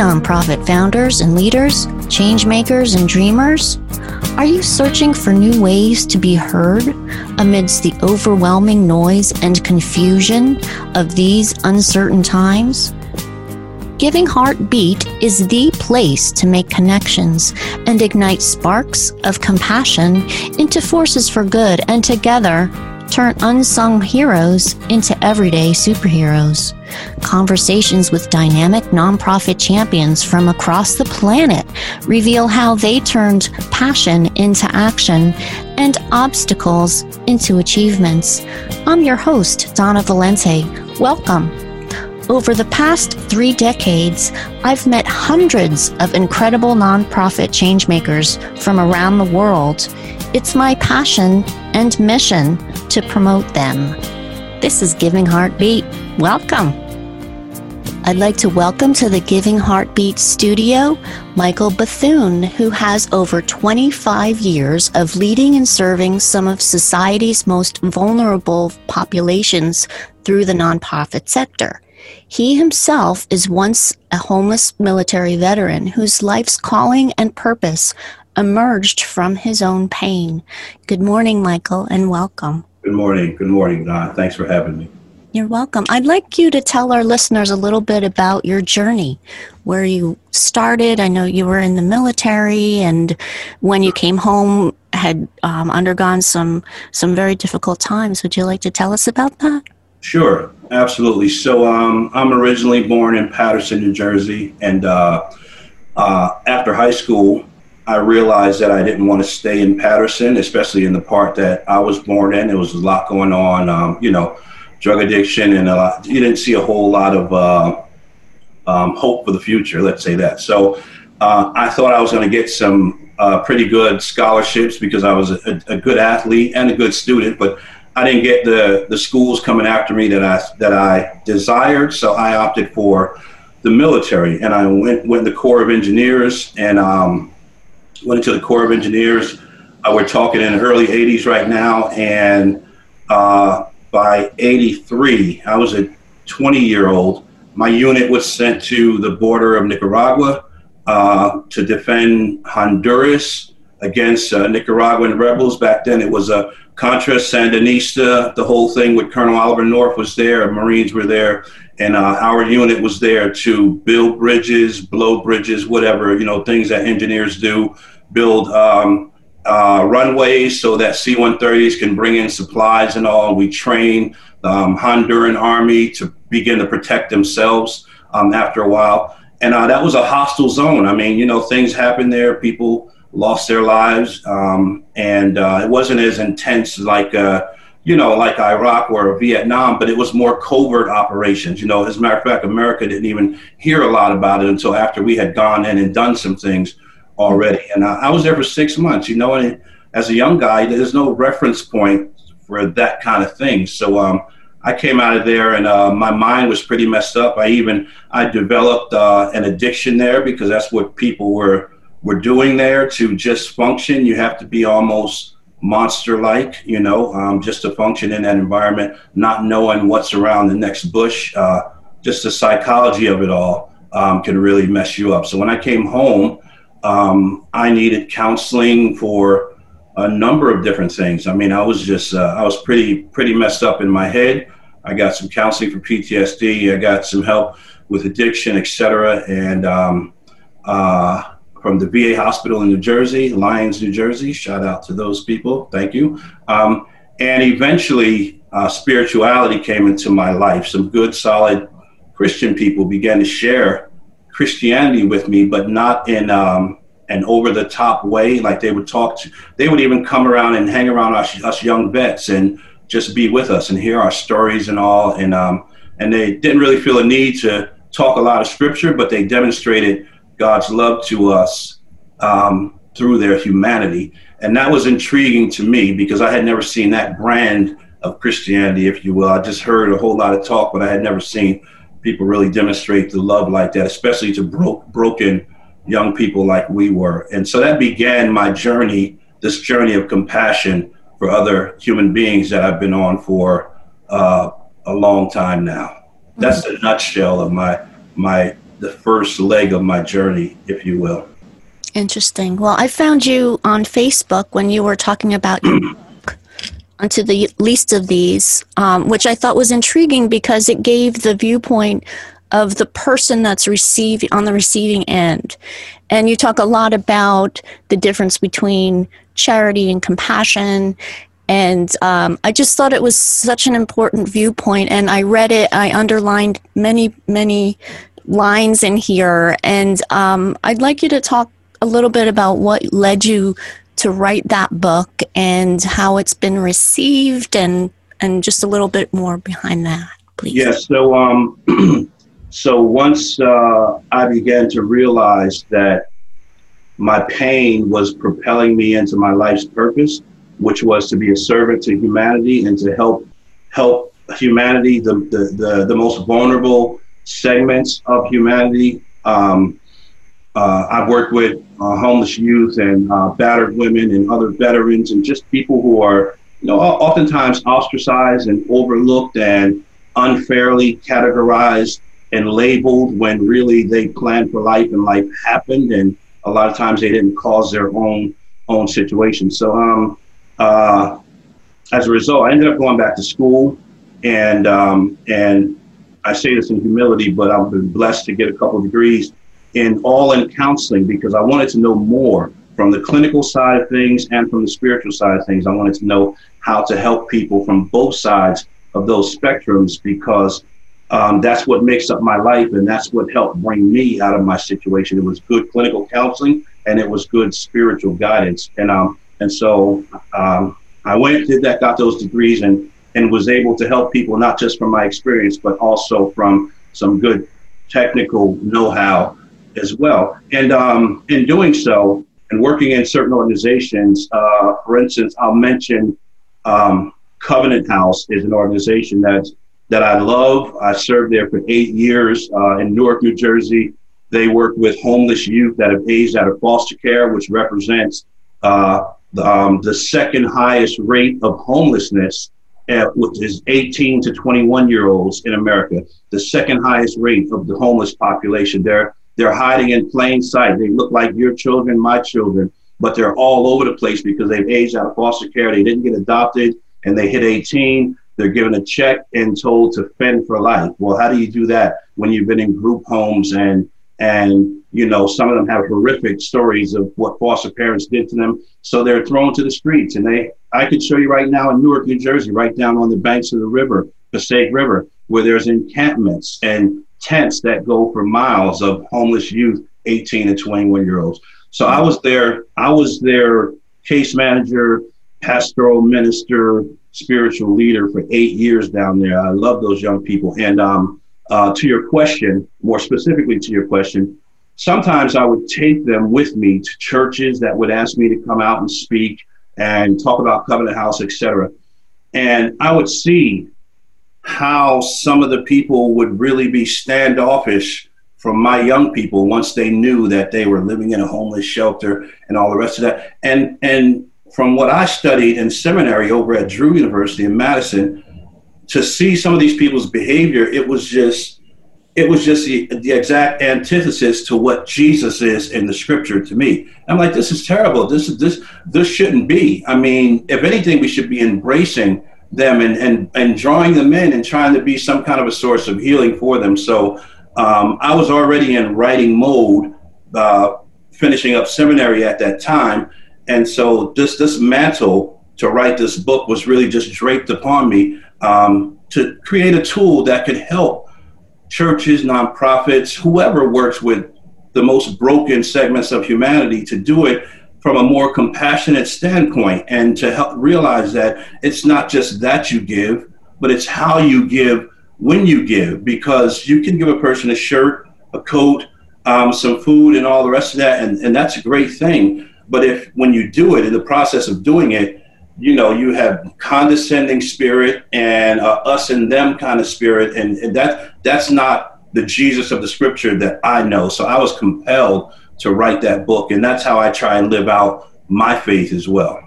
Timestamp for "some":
66.18-66.48, 96.22-96.64, 96.90-97.14, 122.48-123.10, 196.14-196.36, 235.14-235.28, 237.04-237.22, 250.66-250.88, 416.92-417.18, 465.26-465.50, 505.00-505.42, 519.36-519.54, 534.98-535.22, 569.52-569.80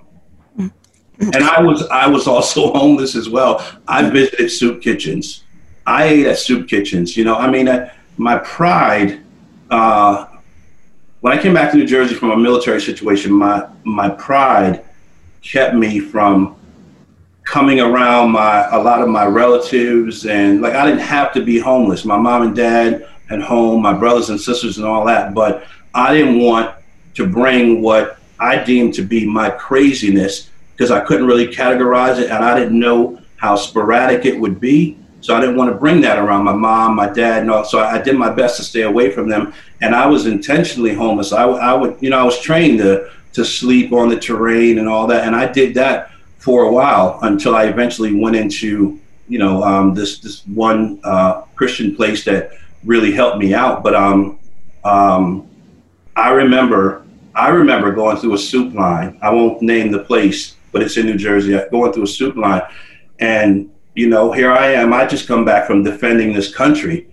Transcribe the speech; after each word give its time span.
And 1.20 1.36
I 1.36 1.62
was 1.62 1.88
I 1.88 2.08
was 2.08 2.28
also 2.28 2.74
homeless 2.74 3.16
as 3.16 3.30
well. 3.30 3.66
I 3.88 4.10
visited 4.10 4.50
soup 4.50 4.82
kitchens. 4.82 5.44
I 5.86 6.06
ate 6.06 6.28
at 6.28 6.38
soup 6.38 6.68
kitchens. 6.68 7.18
You 7.18 7.26
know, 7.26 7.36
I 7.36 7.50
mean, 7.50 7.68
I, 7.68 7.92
my 8.18 8.38
pride 8.40 9.24
uh, 9.70 10.28
when 11.22 11.38
I 11.38 11.42
came 11.42 11.54
back 11.54 11.72
to 11.72 11.78
New 11.78 11.88
Jersey 11.88 12.16
from 12.16 12.32
a 12.32 12.38
military 12.38 12.82
situation, 12.82 13.32
my 13.32 13.68
my 13.84 14.10
pride 14.10 14.84
kept 15.44 15.76
me 15.76 16.00
from 16.00 16.56
coming 17.44 17.82
around 17.82 18.32
my 18.32 18.68
a 18.70 18.82
lot 18.82 19.02
of 19.02 19.10
my 19.10 19.26
relatives 19.26 20.26
and 20.26 20.62
like 20.62 20.74
I 20.74 20.86
didn't 20.86 21.02
have 21.02 21.34
to 21.34 21.44
be 21.44 21.60
homeless. 21.60 22.06
My 22.06 22.18
mom 22.18 22.44
and 22.44 22.56
dad 22.56 23.08
at 23.30 23.42
home, 23.42 23.82
my 23.82 23.94
brothers 23.94 24.30
and 24.30 24.40
sisters 24.40 24.78
and 24.78 24.88
all 24.88 25.06
that, 25.06 25.34
but 25.34 25.66
I 25.94 26.14
didn't 26.14 26.40
want 26.40 26.74
to 27.16 27.28
bring 27.28 27.82
what 27.82 28.18
I 28.40 28.64
deemed 28.64 28.94
to 28.96 29.04
be 29.04 29.26
my 29.26 29.50
craziness 29.50 30.50
because 30.72 30.90
I 30.90 31.02
couldn't 31.02 31.28
really 31.28 31.48
categorize 31.48 32.20
it 32.20 32.32
and 32.32 32.44
I 32.44 32.58
didn't 32.58 32.80
know 32.80 33.22
how 33.38 33.56
sporadic 33.56 34.26
it 34.26 34.40
would 34.40 34.60
be. 34.60 34.98
So 35.22 35.36
I 35.36 35.40
didn't 35.40 35.56
want 35.56 35.70
to 35.70 35.78
bring 35.78 36.02
that 36.02 36.18
around 36.18 36.44
my 36.44 36.54
mom, 36.54 36.96
my 36.96 37.08
dad, 37.10 37.44
and 37.44 37.52
all. 37.52 37.64
So 37.64 37.80
I 37.80 38.02
did 38.02 38.18
my 38.18 38.30
best 38.30 38.58
to 38.58 38.64
stay 38.64 38.82
away 38.82 39.10
from 39.10 39.30
them. 39.30 39.54
And 39.82 39.96
I 39.96 40.06
was 40.06 40.26
intentionally 40.26 40.94
homeless. 40.94 41.32
I, 41.32 41.44
I 41.44 41.74
would, 41.74 41.98
you 42.02 42.10
know, 42.10 42.20
I 42.20 42.24
was 42.24 42.40
trained 42.40 42.80
to 42.80 43.10
to 43.34 43.44
sleep 43.44 43.92
on 43.92 44.10
the 44.10 44.20
terrain 44.20 44.80
and 44.80 44.88
all 44.88 45.08
that. 45.08 45.25
And 45.25 45.36
I 45.36 45.52
did 45.52 45.74
that 45.75 46.12
for 46.38 46.63
a 46.63 46.72
while 46.72 47.20
until 47.24 47.56
I 47.56 47.66
eventually 47.66 48.13
went 48.13 48.36
into, 48.36 49.00
you 49.28 49.40
know, 49.40 49.63
um, 49.63 49.94
this 49.94 50.20
this 50.20 50.46
one 50.48 51.00
uh, 51.04 51.42
Christian 51.56 51.96
place 51.96 52.24
that 52.25 52.52
really 52.84 53.12
helped 53.12 53.38
me 53.38 53.54
out. 53.54 53.84
But 53.84 53.96
um, 53.96 54.40
um, 54.84 55.48
I 56.16 56.32
remember 56.32 57.06
I 57.36 57.50
remember 57.50 57.92
going 57.92 58.18
through 58.18 58.36
a 58.36 58.38
soup 58.38 58.74
line. 58.74 59.18
I 59.22 59.32
won't 59.32 59.62
name 59.62 59.92
the 59.92 60.00
place, 60.00 60.56
but 60.72 60.84
it's 60.84 60.98
in 60.98 61.06
New 61.06 61.18
Jersey. 61.18 61.58
Going 61.72 61.92
through 61.92 62.04
a 62.04 62.08
soup 62.08 62.36
line, 62.36 62.62
and 63.20 63.72
you 63.96 64.10
know, 64.10 64.32
here 64.32 64.52
I 64.52 64.74
am. 64.74 64.94
I 64.94 65.06
just 65.06 65.28
come 65.28 65.46
back 65.46 65.66
from 65.66 65.84
defending 65.84 66.34
this 66.34 66.54
country, 66.54 67.08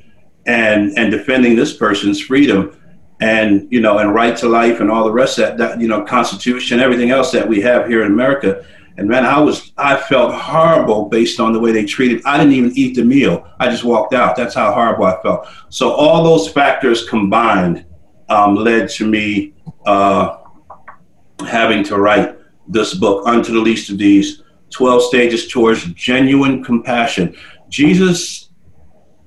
and 0.47 0.99
and 0.99 1.11
defending 1.11 1.57
this 1.57 1.73
person's 1.73 2.21
freedom 2.21 2.77
and 3.21 3.71
you 3.71 3.81
know 3.81 3.99
and 3.99 4.15
right 4.15 4.37
to 4.39 4.49
life 4.49 4.81
and 4.81 4.91
all 4.91 5.05
the 5.05 5.13
rest 5.13 5.39
of 5.39 5.47
that, 5.47 5.59
that 5.59 5.81
you 5.81 5.89
know 5.89 6.03
constitution 6.03 6.81
everything 6.81 7.11
else 7.11 7.31
that 7.31 7.47
we 7.47 7.61
have 7.61 7.87
here 7.87 8.05
in 8.05 8.13
america. 8.13 8.65
And 8.97 9.09
man 9.09 9.25
i 9.25 9.39
was 9.39 9.73
i 9.77 9.97
felt 9.97 10.35
horrible 10.35 11.09
based 11.09 11.39
on 11.39 11.53
the 11.53 11.61
way 11.61 11.73
they 11.73 11.85
treated 11.85 12.23
i 12.25 12.37
didn't 12.37 12.53
even 12.55 12.73
eat 12.77 12.97
the 12.97 13.05
meal. 13.05 13.47
I 13.59 13.69
just 13.69 13.85
walked 13.85 14.15
out. 14.15 14.37
That's 14.37 14.55
how 14.55 14.73
horrible 14.73 15.05
i 15.05 15.21
felt. 15.23 15.47
So 15.69 15.93
all 15.93 16.25
those 16.25 16.49
factors 16.49 17.09
combined 17.09 17.87
um, 18.29 18.55
led 18.55 18.89
to 18.91 19.07
me 19.07 19.55
uh, 19.87 20.39
having 21.47 21.83
to 21.85 21.97
write 21.99 22.37
this 22.69 22.95
book 22.95 23.27
unto 23.27 23.53
the 23.53 23.59
least 23.61 23.91
of 23.91 23.99
these 23.99 24.43
12 24.71 25.03
stages 25.03 25.49
towards 25.49 25.85
genuine 25.95 26.63
compassion. 26.63 27.37
Jesus 27.69 28.51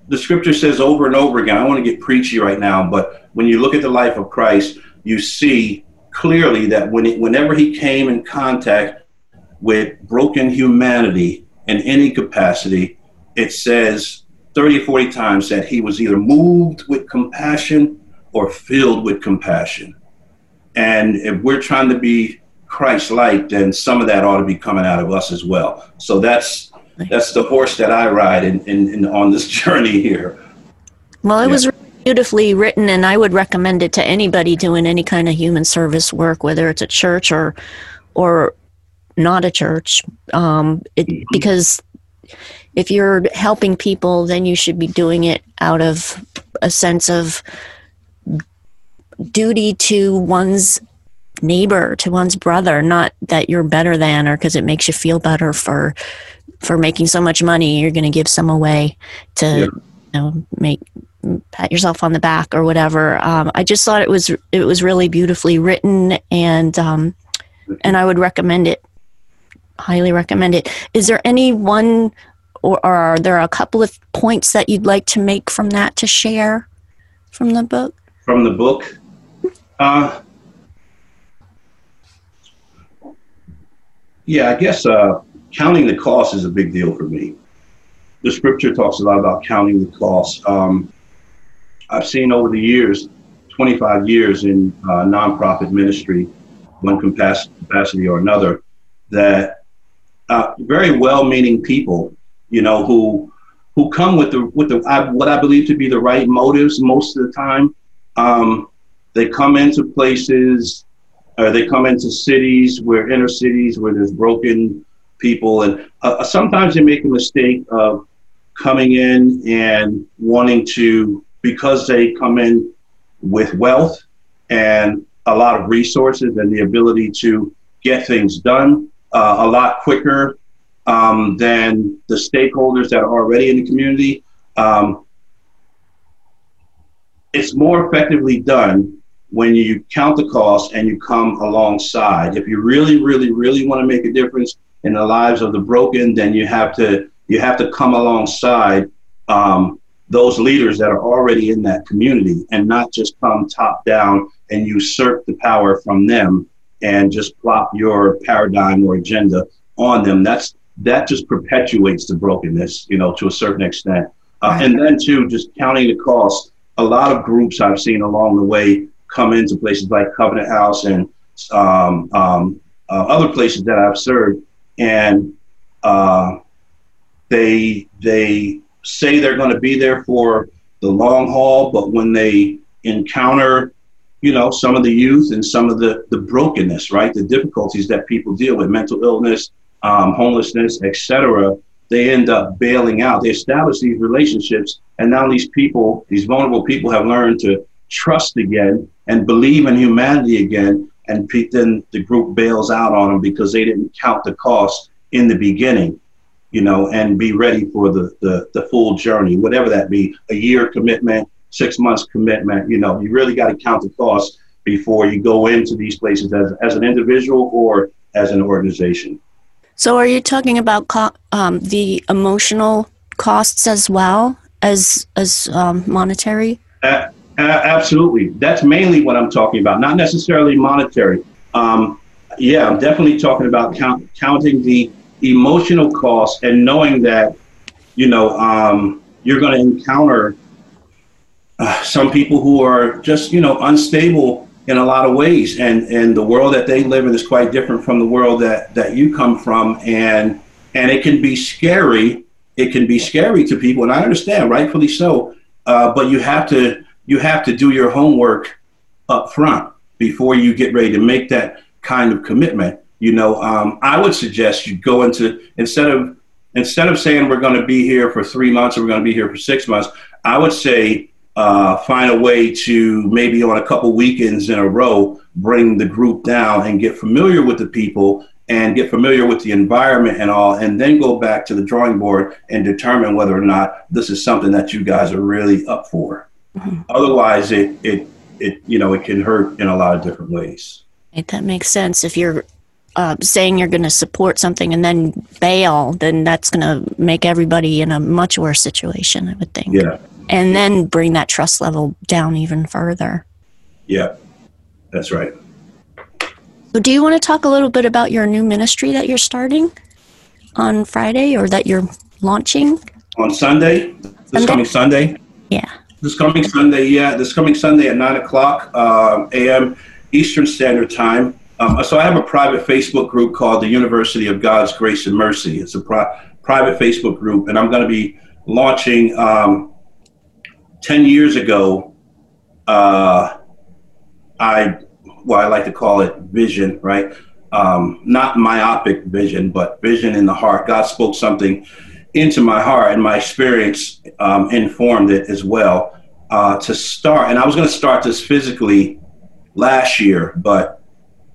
the 0.09 0.17
scripture 0.17 0.53
says 0.53 0.79
over 0.79 1.05
and 1.05 1.15
over 1.15 1.39
again 1.39 1.57
i 1.57 1.63
want 1.63 1.83
to 1.83 1.89
get 1.89 1.99
preachy 2.01 2.39
right 2.39 2.59
now 2.59 2.89
but 2.89 3.22
when 3.33 3.47
you 3.47 3.59
look 3.59 3.75
at 3.75 3.81
the 3.81 3.89
life 3.89 4.17
of 4.17 4.29
Christ, 4.29 4.79
you 5.03 5.19
see 5.19 5.85
clearly 6.11 6.65
that 6.67 6.91
when 6.91 7.05
it, 7.05 7.19
whenever 7.19 7.53
he 7.53 7.77
came 7.77 8.07
in 8.07 8.23
contact 8.23 9.03
with 9.59 9.99
broken 10.03 10.49
humanity 10.49 11.45
in 11.67 11.77
any 11.77 12.11
capacity, 12.11 12.99
it 13.35 13.51
says 13.51 14.23
30 14.55 14.81
or 14.81 14.85
40 14.85 15.11
times 15.11 15.49
that 15.49 15.67
he 15.67 15.81
was 15.81 15.99
either 15.99 16.17
moved 16.17 16.83
with 16.87 17.09
compassion 17.09 17.99
or 18.31 18.49
filled 18.49 19.05
with 19.05 19.21
compassion. 19.21 19.95
And 20.75 21.15
if 21.15 21.41
we're 21.41 21.61
trying 21.61 21.89
to 21.89 21.99
be 21.99 22.41
Christ 22.67 23.11
like, 23.11 23.49
then 23.49 23.71
some 23.71 24.01
of 24.01 24.07
that 24.07 24.23
ought 24.23 24.37
to 24.37 24.45
be 24.45 24.55
coming 24.55 24.85
out 24.85 24.99
of 24.99 25.11
us 25.11 25.31
as 25.31 25.43
well. 25.43 25.91
So 25.97 26.19
that's 26.19 26.71
that's 27.09 27.31
the 27.31 27.43
horse 27.43 27.77
that 27.77 27.91
I 27.91 28.09
ride 28.09 28.43
in, 28.43 28.59
in, 28.65 28.93
in 28.93 29.05
on 29.05 29.31
this 29.31 29.47
journey 29.61 30.01
here. 30.01 30.39
Well, 31.23 31.39
it 31.39 31.45
yeah. 31.45 31.51
was 31.51 31.71
beautifully 32.03 32.53
written 32.53 32.89
and 32.89 33.05
i 33.05 33.17
would 33.17 33.33
recommend 33.33 33.81
it 33.81 33.93
to 33.93 34.03
anybody 34.03 34.55
doing 34.55 34.85
any 34.85 35.03
kind 35.03 35.27
of 35.27 35.35
human 35.35 35.65
service 35.65 36.11
work 36.11 36.43
whether 36.43 36.69
it's 36.69 36.81
a 36.81 36.87
church 36.87 37.31
or 37.31 37.55
or 38.13 38.53
not 39.15 39.45
a 39.45 39.51
church 39.51 40.03
um, 40.33 40.81
it, 40.95 41.07
mm-hmm. 41.07 41.23
because 41.31 41.81
if 42.75 42.89
you're 42.89 43.23
helping 43.33 43.75
people 43.75 44.25
then 44.25 44.45
you 44.45 44.55
should 44.55 44.79
be 44.79 44.87
doing 44.87 45.23
it 45.23 45.43
out 45.59 45.81
of 45.81 46.25
a 46.61 46.69
sense 46.69 47.09
of 47.09 47.43
duty 49.31 49.73
to 49.75 50.17
one's 50.17 50.79
neighbor 51.41 51.95
to 51.95 52.09
one's 52.09 52.35
brother 52.35 52.81
not 52.81 53.13
that 53.21 53.49
you're 53.49 53.63
better 53.63 53.97
than 53.97 54.27
or 54.27 54.37
because 54.37 54.55
it 54.55 54.63
makes 54.63 54.87
you 54.87 54.93
feel 54.93 55.19
better 55.19 55.51
for 55.53 55.93
for 56.59 56.77
making 56.77 57.05
so 57.05 57.19
much 57.19 57.43
money 57.43 57.79
you're 57.79 57.91
going 57.91 58.03
to 58.03 58.09
give 58.09 58.27
some 58.27 58.49
away 58.49 58.97
to 59.35 59.45
yeah. 59.45 59.65
you 59.65 59.81
know 60.13 60.45
make 60.57 60.79
pat 61.51 61.71
yourself 61.71 62.03
on 62.03 62.13
the 62.13 62.19
back 62.19 62.53
or 62.53 62.63
whatever. 62.63 63.23
Um, 63.23 63.51
I 63.55 63.63
just 63.63 63.83
thought 63.85 64.01
it 64.01 64.09
was 64.09 64.29
it 64.51 64.65
was 64.65 64.83
really 64.83 65.09
beautifully 65.09 65.59
written, 65.59 66.17
and 66.31 66.77
um, 66.77 67.15
and 67.81 67.97
I 67.97 68.05
would 68.05 68.19
recommend 68.19 68.67
it. 68.67 68.83
Highly 69.79 70.11
recommend 70.11 70.55
it. 70.55 70.69
Is 70.93 71.07
there 71.07 71.21
any 71.25 71.51
one, 71.51 72.11
or, 72.61 72.79
or 72.85 72.93
are 72.93 73.17
there 73.17 73.39
a 73.39 73.47
couple 73.47 73.81
of 73.81 73.99
points 74.13 74.53
that 74.53 74.69
you'd 74.69 74.85
like 74.85 75.05
to 75.07 75.19
make 75.19 75.49
from 75.49 75.69
that 75.71 75.95
to 75.97 76.07
share 76.07 76.67
from 77.31 77.51
the 77.51 77.63
book? 77.63 77.95
From 78.23 78.43
the 78.43 78.51
book, 78.51 78.99
uh, 79.79 80.21
yeah, 84.25 84.51
I 84.51 84.55
guess 84.55 84.85
uh, 84.85 85.21
counting 85.51 85.87
the 85.87 85.97
cost 85.97 86.33
is 86.33 86.45
a 86.45 86.49
big 86.49 86.71
deal 86.71 86.95
for 86.95 87.03
me 87.03 87.35
the 88.23 88.31
scripture 88.31 88.73
talks 88.73 88.99
a 88.99 89.03
lot 89.03 89.19
about 89.19 89.43
counting 89.43 89.85
the 89.85 89.97
cost. 89.97 90.45
Um, 90.47 90.91
I've 91.93 92.07
seen 92.07 92.31
over 92.31 92.49
the 92.49 92.59
years, 92.59 93.07
25 93.49 94.09
years 94.09 94.45
in 94.45 94.73
uh, 94.83 95.05
nonprofit 95.05 95.71
ministry, 95.71 96.23
one 96.81 96.99
capacity 96.99 98.07
or 98.07 98.17
another, 98.17 98.63
that 99.11 99.63
uh, 100.29 100.53
very 100.57 100.97
well-meaning 100.97 101.61
people, 101.61 102.11
you 102.49 102.63
know, 102.63 102.83
who 102.83 103.31
who 103.75 103.89
come 103.91 104.15
with 104.15 104.31
the 104.31 104.45
with 104.47 104.69
the 104.69 104.83
I, 104.87 105.09
what 105.11 105.27
I 105.27 105.39
believe 105.39 105.67
to 105.67 105.77
be 105.77 105.87
the 105.87 105.99
right 105.99 106.27
motives 106.27 106.81
most 106.81 107.15
of 107.15 107.27
the 107.27 107.31
time. 107.31 107.75
Um, 108.15 108.69
they 109.13 109.29
come 109.29 109.55
into 109.55 109.85
places, 109.93 110.85
or 111.37 111.51
they 111.51 111.67
come 111.67 111.85
into 111.85 112.09
cities 112.09 112.81
where 112.81 113.11
inner 113.11 113.27
cities 113.27 113.77
where 113.77 113.93
there's 113.93 114.11
broken 114.11 114.83
people, 115.19 115.61
and 115.61 115.91
uh, 116.01 116.23
sometimes 116.23 116.73
they 116.73 116.81
make 116.81 117.03
a 117.03 117.07
mistake 117.07 117.63
of 117.69 118.07
coming 118.57 118.93
in 118.93 119.43
and 119.47 120.07
wanting 120.17 120.65
to 120.73 121.23
because 121.43 121.85
they 121.85 122.13
come 122.13 122.39
in 122.39 122.73
with 123.21 123.53
wealth 123.53 124.01
and 124.49 125.05
a 125.27 125.35
lot 125.35 125.61
of 125.61 125.69
resources 125.69 126.37
and 126.37 126.51
the 126.51 126.61
ability 126.61 127.11
to 127.11 127.55
get 127.83 128.07
things 128.07 128.39
done 128.39 128.89
uh, 129.13 129.35
a 129.39 129.47
lot 129.47 129.81
quicker 129.81 130.39
um, 130.87 131.37
than 131.37 131.97
the 132.07 132.15
stakeholders 132.15 132.89
that 132.89 132.99
are 132.99 133.13
already 133.13 133.49
in 133.49 133.57
the 133.57 133.65
community. 133.65 134.23
Um, 134.57 135.05
it's 137.33 137.55
more 137.55 137.87
effectively 137.87 138.39
done 138.39 138.97
when 139.29 139.55
you 139.55 139.83
count 139.91 140.17
the 140.17 140.29
cost 140.29 140.73
and 140.73 140.87
you 140.87 140.99
come 140.99 141.41
alongside. 141.41 142.37
If 142.37 142.47
you 142.47 142.61
really, 142.61 143.01
really, 143.01 143.31
really 143.31 143.67
want 143.67 143.81
to 143.81 143.87
make 143.87 144.05
a 144.05 144.11
difference 144.11 144.57
in 144.83 144.93
the 144.93 145.05
lives 145.05 145.41
of 145.41 145.53
the 145.53 145.59
broken, 145.59 146.13
then 146.13 146.33
you 146.33 146.45
have 146.45 146.75
to 146.75 147.09
you 147.27 147.39
have 147.39 147.57
to 147.57 147.71
come 147.71 147.93
alongside 147.93 148.91
um, 149.29 149.79
those 150.13 150.39
leaders 150.39 150.77
that 150.77 150.89
are 150.89 151.01
already 151.01 151.49
in 151.49 151.61
that 151.63 151.85
community 151.87 152.45
and 152.51 152.67
not 152.67 152.93
just 152.93 153.19
come 153.19 153.49
top 153.49 153.83
down 153.83 154.29
and 154.51 154.67
usurp 154.67 155.25
the 155.25 155.33
power 155.41 155.81
from 155.81 156.05
them 156.05 156.47
and 156.83 157.11
just 157.11 157.37
plop 157.39 157.71
your 157.73 158.17
paradigm 158.19 158.85
or 158.85 158.95
agenda 158.95 159.45
on 159.77 160.03
them. 160.03 160.23
That's 160.23 160.55
that 160.77 161.07
just 161.07 161.27
perpetuates 161.27 162.07
the 162.07 162.15
brokenness, 162.15 162.87
you 162.89 162.97
know, 162.97 163.13
to 163.13 163.27
a 163.27 163.31
certain 163.31 163.65
extent. 163.65 164.07
Uh, 164.41 164.59
and 164.61 164.79
then 164.79 164.97
too, 165.01 165.27
just 165.27 165.49
counting 165.57 165.87
the 165.87 165.95
cost. 165.95 166.51
A 166.77 166.83
lot 166.83 167.11
of 167.15 167.23
groups 167.23 167.61
I've 167.61 167.79
seen 167.79 168.01
along 168.01 168.35
the 168.35 168.43
way 168.43 168.87
come 169.07 169.33
into 169.33 169.55
places 169.55 169.89
like 169.89 170.07
Covenant 170.15 170.49
House 170.49 170.85
and 170.85 171.07
um, 171.51 172.09
um, 172.13 172.59
uh, 172.89 173.05
other 173.07 173.31
places 173.31 173.63
that 173.63 173.77
I've 173.77 173.97
served, 173.97 174.41
and 174.79 175.33
uh, 175.83 176.37
they 177.29 177.87
they 178.01 178.62
say 178.83 179.19
they're 179.19 179.37
going 179.37 179.53
to 179.53 179.59
be 179.59 179.77
there 179.79 180.03
for 180.03 180.49
the 180.81 180.89
long 180.89 181.27
haul, 181.27 181.71
but 181.71 181.91
when 181.91 182.13
they 182.13 182.59
encounter, 182.83 183.73
you 184.21 184.33
know, 184.33 184.51
some 184.51 184.75
of 184.75 184.83
the 184.83 184.91
youth 184.91 185.31
and 185.31 185.43
some 185.43 185.69
of 185.69 185.79
the, 185.79 186.05
the 186.09 186.17
brokenness, 186.17 186.91
right, 186.91 187.13
the 187.13 187.23
difficulties 187.23 187.87
that 187.87 188.07
people 188.07 188.35
deal 188.35 188.55
with, 188.55 188.69
mental 188.69 189.03
illness, 189.03 189.51
um, 189.83 190.13
homelessness, 190.13 190.81
etc., 190.83 191.55
they 191.89 192.09
end 192.09 192.29
up 192.29 192.57
bailing 192.57 193.01
out. 193.01 193.21
They 193.21 193.29
establish 193.29 193.79
these 193.79 193.99
relationships, 193.99 194.79
and 194.99 195.11
now 195.11 195.27
these 195.29 195.49
people, 195.49 196.05
these 196.09 196.25
vulnerable 196.25 196.63
people, 196.63 196.89
have 196.91 197.05
learned 197.05 197.39
to 197.41 197.65
trust 197.89 198.37
again 198.37 198.89
and 199.07 199.27
believe 199.27 199.67
in 199.67 199.75
humanity 199.75 200.43
again. 200.43 200.89
And 201.07 201.29
then 201.51 201.83
the 201.91 202.01
group 202.01 202.33
bails 202.33 202.71
out 202.71 202.93
on 202.93 203.11
them 203.11 203.21
because 203.21 203.51
they 203.51 203.65
didn't 203.65 203.93
count 203.99 204.23
the 204.23 204.33
cost 204.35 204.89
in 205.11 205.27
the 205.27 205.37
beginning 205.37 205.99
you 206.53 206.61
know, 206.61 206.89
and 206.91 207.17
be 207.17 207.33
ready 207.33 207.65
for 207.71 207.91
the, 207.91 208.15
the, 208.21 208.47
the 208.53 208.67
full 208.67 208.95
journey, 208.95 209.35
whatever 209.35 209.69
that 209.69 209.89
be, 209.89 210.15
a 210.29 210.35
year 210.35 210.67
commitment, 210.67 211.27
six 211.49 211.79
months 211.79 212.05
commitment. 212.05 212.69
You 212.69 212.77
know, 212.77 213.01
you 213.01 213.11
really 213.11 213.33
got 213.33 213.47
to 213.49 213.55
count 213.55 213.81
the 213.81 213.89
cost 213.89 214.37
before 214.63 215.07
you 215.07 215.21
go 215.21 215.47
into 215.47 215.75
these 215.75 215.97
places 215.97 216.31
as, 216.31 216.53
as 216.61 216.75
an 216.75 216.83
individual 216.83 217.49
or 217.51 217.89
as 218.13 218.31
an 218.31 218.41
organization. 218.41 219.19
So, 219.75 219.97
are 219.97 220.05
you 220.05 220.21
talking 220.21 220.59
about 220.59 220.87
co- 220.87 221.11
um, 221.31 221.59
the 221.59 222.03
emotional 222.07 222.87
costs 223.17 223.65
as 223.65 223.89
well 223.89 224.37
as 224.61 225.07
as 225.15 225.49
um, 225.53 225.83
monetary? 225.87 226.59
Uh, 226.83 227.07
uh, 227.39 227.41
absolutely, 227.41 228.29
that's 228.37 228.61
mainly 228.61 229.03
what 229.03 229.15
I'm 229.15 229.31
talking 229.31 229.59
about. 229.59 229.79
Not 229.79 229.97
necessarily 229.97 230.55
monetary. 230.55 231.23
Um, 231.55 231.99
yeah, 232.37 232.69
I'm 232.69 232.77
definitely 232.77 233.17
talking 233.17 233.47
about 233.47 233.75
count, 233.75 234.07
counting 234.13 234.61
the 234.61 234.91
emotional 235.23 235.91
costs 235.91 236.43
and 236.43 236.63
knowing 236.63 237.01
that 237.01 237.35
you 237.95 238.07
know 238.07 238.37
um, 238.39 239.01
you're 239.23 239.39
going 239.39 239.53
to 239.53 239.59
encounter 239.59 240.35
uh, 241.59 241.83
some 241.83 242.11
people 242.11 242.41
who 242.41 242.61
are 242.61 242.97
just 242.99 243.31
you 243.31 243.41
know 243.41 243.59
unstable 243.61 244.49
in 244.67 244.77
a 244.77 244.85
lot 244.85 245.05
of 245.05 245.15
ways. 245.15 245.59
And 245.59 245.83
and 245.83 246.15
the 246.15 246.23
world 246.23 246.53
that 246.53 246.67
they 246.67 246.83
live 246.83 247.05
in 247.05 247.13
is 247.13 247.27
quite 247.27 247.51
different 247.51 247.83
from 247.83 247.99
the 247.99 248.05
world 248.05 248.41
that 248.41 248.73
that 248.75 248.95
you 248.95 249.15
come 249.15 249.37
from. 249.39 249.79
And 249.83 250.41
and 250.73 250.91
it 250.91 251.03
can 251.03 251.21
be 251.21 251.35
scary. 251.35 252.25
It 252.55 252.71
can 252.71 252.87
be 252.87 252.99
scary 252.99 253.43
to 253.45 253.57
people. 253.57 253.83
And 253.83 253.91
i 253.91 254.01
understand 254.01 254.49
rightfully 254.49 254.87
so. 254.87 255.35
Uh, 255.65 255.93
but 255.93 256.07
you 256.07 256.19
have 256.19 256.47
to 256.49 256.83
you 257.05 257.19
have 257.19 257.43
to 257.45 257.55
do 257.55 257.71
your 257.71 257.89
homework 257.89 258.59
up 259.09 259.33
front 259.33 259.73
before 259.97 260.35
you 260.35 260.53
get 260.53 260.73
ready 260.73 260.91
to 260.91 260.99
make 260.99 261.29
that 261.29 261.61
kind 261.81 262.13
of 262.13 262.23
commitment 262.23 262.79
you 263.03 263.11
know 263.11 263.41
um, 263.41 263.79
i 263.81 263.99
would 263.99 264.15
suggest 264.15 264.65
you 264.65 264.77
go 264.77 265.03
into 265.03 265.25
instead 265.57 265.89
of 265.89 266.17
instead 266.55 266.87
of 266.87 266.97
saying 266.97 267.27
we're 267.27 267.39
going 267.39 267.59
to 267.59 267.65
be 267.65 267.83
here 267.83 268.11
for 268.11 268.23
three 268.23 268.51
months 268.51 268.77
or 268.77 268.81
we're 268.81 268.87
going 268.87 269.03
to 269.03 269.11
be 269.11 269.13
here 269.13 269.29
for 269.29 269.37
six 269.37 269.67
months 269.67 269.89
i 270.23 270.37
would 270.37 270.53
say 270.53 271.09
uh, 271.35 271.77
find 271.77 272.11
a 272.11 272.19
way 272.19 272.53
to 272.53 273.01
maybe 273.07 273.41
on 273.41 273.57
a 273.57 273.65
couple 273.65 273.91
weekends 273.93 274.51
in 274.51 274.59
a 274.59 274.67
row 274.67 275.19
bring 275.37 275.77
the 275.77 275.85
group 275.85 276.23
down 276.23 276.67
and 276.67 276.79
get 276.79 276.95
familiar 276.95 277.41
with 277.41 277.57
the 277.57 277.65
people 277.65 278.25
and 278.49 278.75
get 278.75 278.89
familiar 278.89 279.25
with 279.25 279.41
the 279.43 279.51
environment 279.51 280.19
and 280.19 280.29
all, 280.29 280.55
and 280.55 280.79
then 280.79 280.99
go 280.99 281.17
back 281.17 281.45
to 281.45 281.55
the 281.55 281.63
drawing 281.63 281.97
board 281.97 282.35
and 282.49 282.63
determine 282.63 283.15
whether 283.15 283.35
or 283.35 283.41
not 283.41 283.85
this 283.89 284.09
is 284.09 284.23
something 284.23 284.51
that 284.51 284.73
you 284.73 284.83
guys 284.83 285.13
are 285.13 285.21
really 285.21 285.65
up 285.65 285.87
for. 285.87 286.29
Mm-hmm. 286.57 286.81
Otherwise, 286.89 287.51
it 287.51 287.77
it 287.83 288.07
it 288.39 288.61
you 288.67 288.79
know 288.79 288.93
it 288.93 289.03
can 289.03 289.21
hurt 289.21 289.59
in 289.59 289.67
a 289.67 289.75
lot 289.75 289.95
of 289.95 290.03
different 290.03 290.29
ways. 290.29 290.83
Right, 291.15 291.27
that 291.29 291.43
makes 291.43 291.69
sense. 291.69 292.03
If 292.03 292.17
you're 292.17 292.45
uh, 292.95 293.15
saying 293.21 293.57
you're 293.57 293.67
going 293.67 293.83
to 293.83 293.89
support 293.89 294.39
something 294.39 294.73
and 294.73 294.83
then 294.85 295.13
bail, 295.39 295.93
then 295.93 296.23
that's 296.23 296.49
going 296.49 296.61
to 296.61 297.01
make 297.01 297.25
everybody 297.25 297.81
in 297.81 297.91
a 297.91 297.99
much 297.99 298.37
worse 298.37 298.61
situation. 298.61 299.29
I 299.29 299.33
would 299.33 299.53
think. 299.53 299.73
Yeah, 299.73 299.97
and 300.29 300.55
then 300.55 300.85
bring 300.85 301.13
that 301.13 301.27
trust 301.27 301.61
level 301.61 301.95
down 302.07 302.35
even 302.35 302.65
further. 302.65 303.25
Yeah, 303.87 304.15
that's 304.91 305.11
right. 305.11 305.33
So, 306.73 306.79
do 306.79 306.91
you 306.91 307.03
want 307.03 307.13
to 307.13 307.19
talk 307.19 307.45
a 307.45 307.49
little 307.49 307.69
bit 307.69 307.85
about 307.85 308.11
your 308.11 308.25
new 308.25 308.43
ministry 308.43 308.91
that 308.93 309.07
you're 309.07 309.17
starting 309.17 309.71
on 310.55 310.85
Friday 310.85 311.35
or 311.37 311.47
that 311.49 311.67
you're 311.67 311.87
launching? 312.21 312.79
On 313.17 313.31
Sunday, 313.31 313.91
this 313.91 314.31
Sunday? 314.31 314.47
coming 314.47 314.65
Sunday? 314.65 315.17
Yeah. 315.49 315.71
This 316.01 316.17
coming 316.17 316.43
Sunday, 316.43 316.85
yeah, 316.87 317.15
this 317.15 317.31
coming 317.31 317.55
Sunday 317.55 317.87
at 317.87 317.95
9 317.95 318.15
o'clock 318.17 318.71
uh, 318.73 319.27
a.m. 319.31 319.77
Eastern 320.11 320.45
Standard 320.45 320.89
Time. 320.89 321.39
Um, 321.63 321.81
so, 321.81 321.97
I 321.97 322.03
have 322.03 322.17
a 322.17 322.21
private 322.21 322.67
Facebook 322.67 323.09
group 323.09 323.33
called 323.33 323.63
the 323.63 323.67
University 323.67 324.27
of 324.27 324.41
God's 324.41 324.73
Grace 324.73 325.07
and 325.07 325.15
Mercy. 325.15 325.61
It's 325.61 325.75
a 325.75 325.81
pri- 325.81 326.33
private 326.41 326.77
Facebook 326.77 327.19
group, 327.19 327.47
and 327.47 327.57
I'm 327.57 327.71
going 327.71 327.83
to 327.83 327.87
be 327.87 328.19
launching. 328.45 329.17
Um, 329.17 329.73
10 330.81 331.05
years 331.05 331.37
ago, 331.37 331.95
uh, 332.67 333.37
I, 334.37 334.79
well, 335.23 335.39
I 335.39 335.47
like 335.47 335.63
to 335.63 335.71
call 335.71 336.01
it 336.01 336.13
vision, 336.23 336.81
right? 336.81 337.15
Um, 337.53 338.01
not 338.03 338.35
myopic 338.35 339.05
vision, 339.05 339.49
but 339.49 339.81
vision 339.81 340.15
in 340.15 340.25
the 340.25 340.33
heart. 340.33 340.67
God 340.67 340.81
spoke 340.81 341.15
something 341.15 341.65
into 342.13 342.41
my 342.41 342.61
heart, 342.61 342.91
and 342.91 343.01
my 343.01 343.15
experience 343.15 344.01
um, 344.19 344.51
informed 344.51 345.11
it 345.11 345.29
as 345.29 345.45
well. 345.45 345.97
Uh, 346.29 346.57
to 346.57 346.75
start, 346.75 347.29
and 347.29 347.39
I 347.39 347.45
was 347.45 347.55
going 347.55 347.67
to 347.67 347.73
start 347.73 348.03
this 348.03 348.25
physically 348.25 348.99
last 349.55 350.01
year, 350.01 350.33
but 350.35 350.82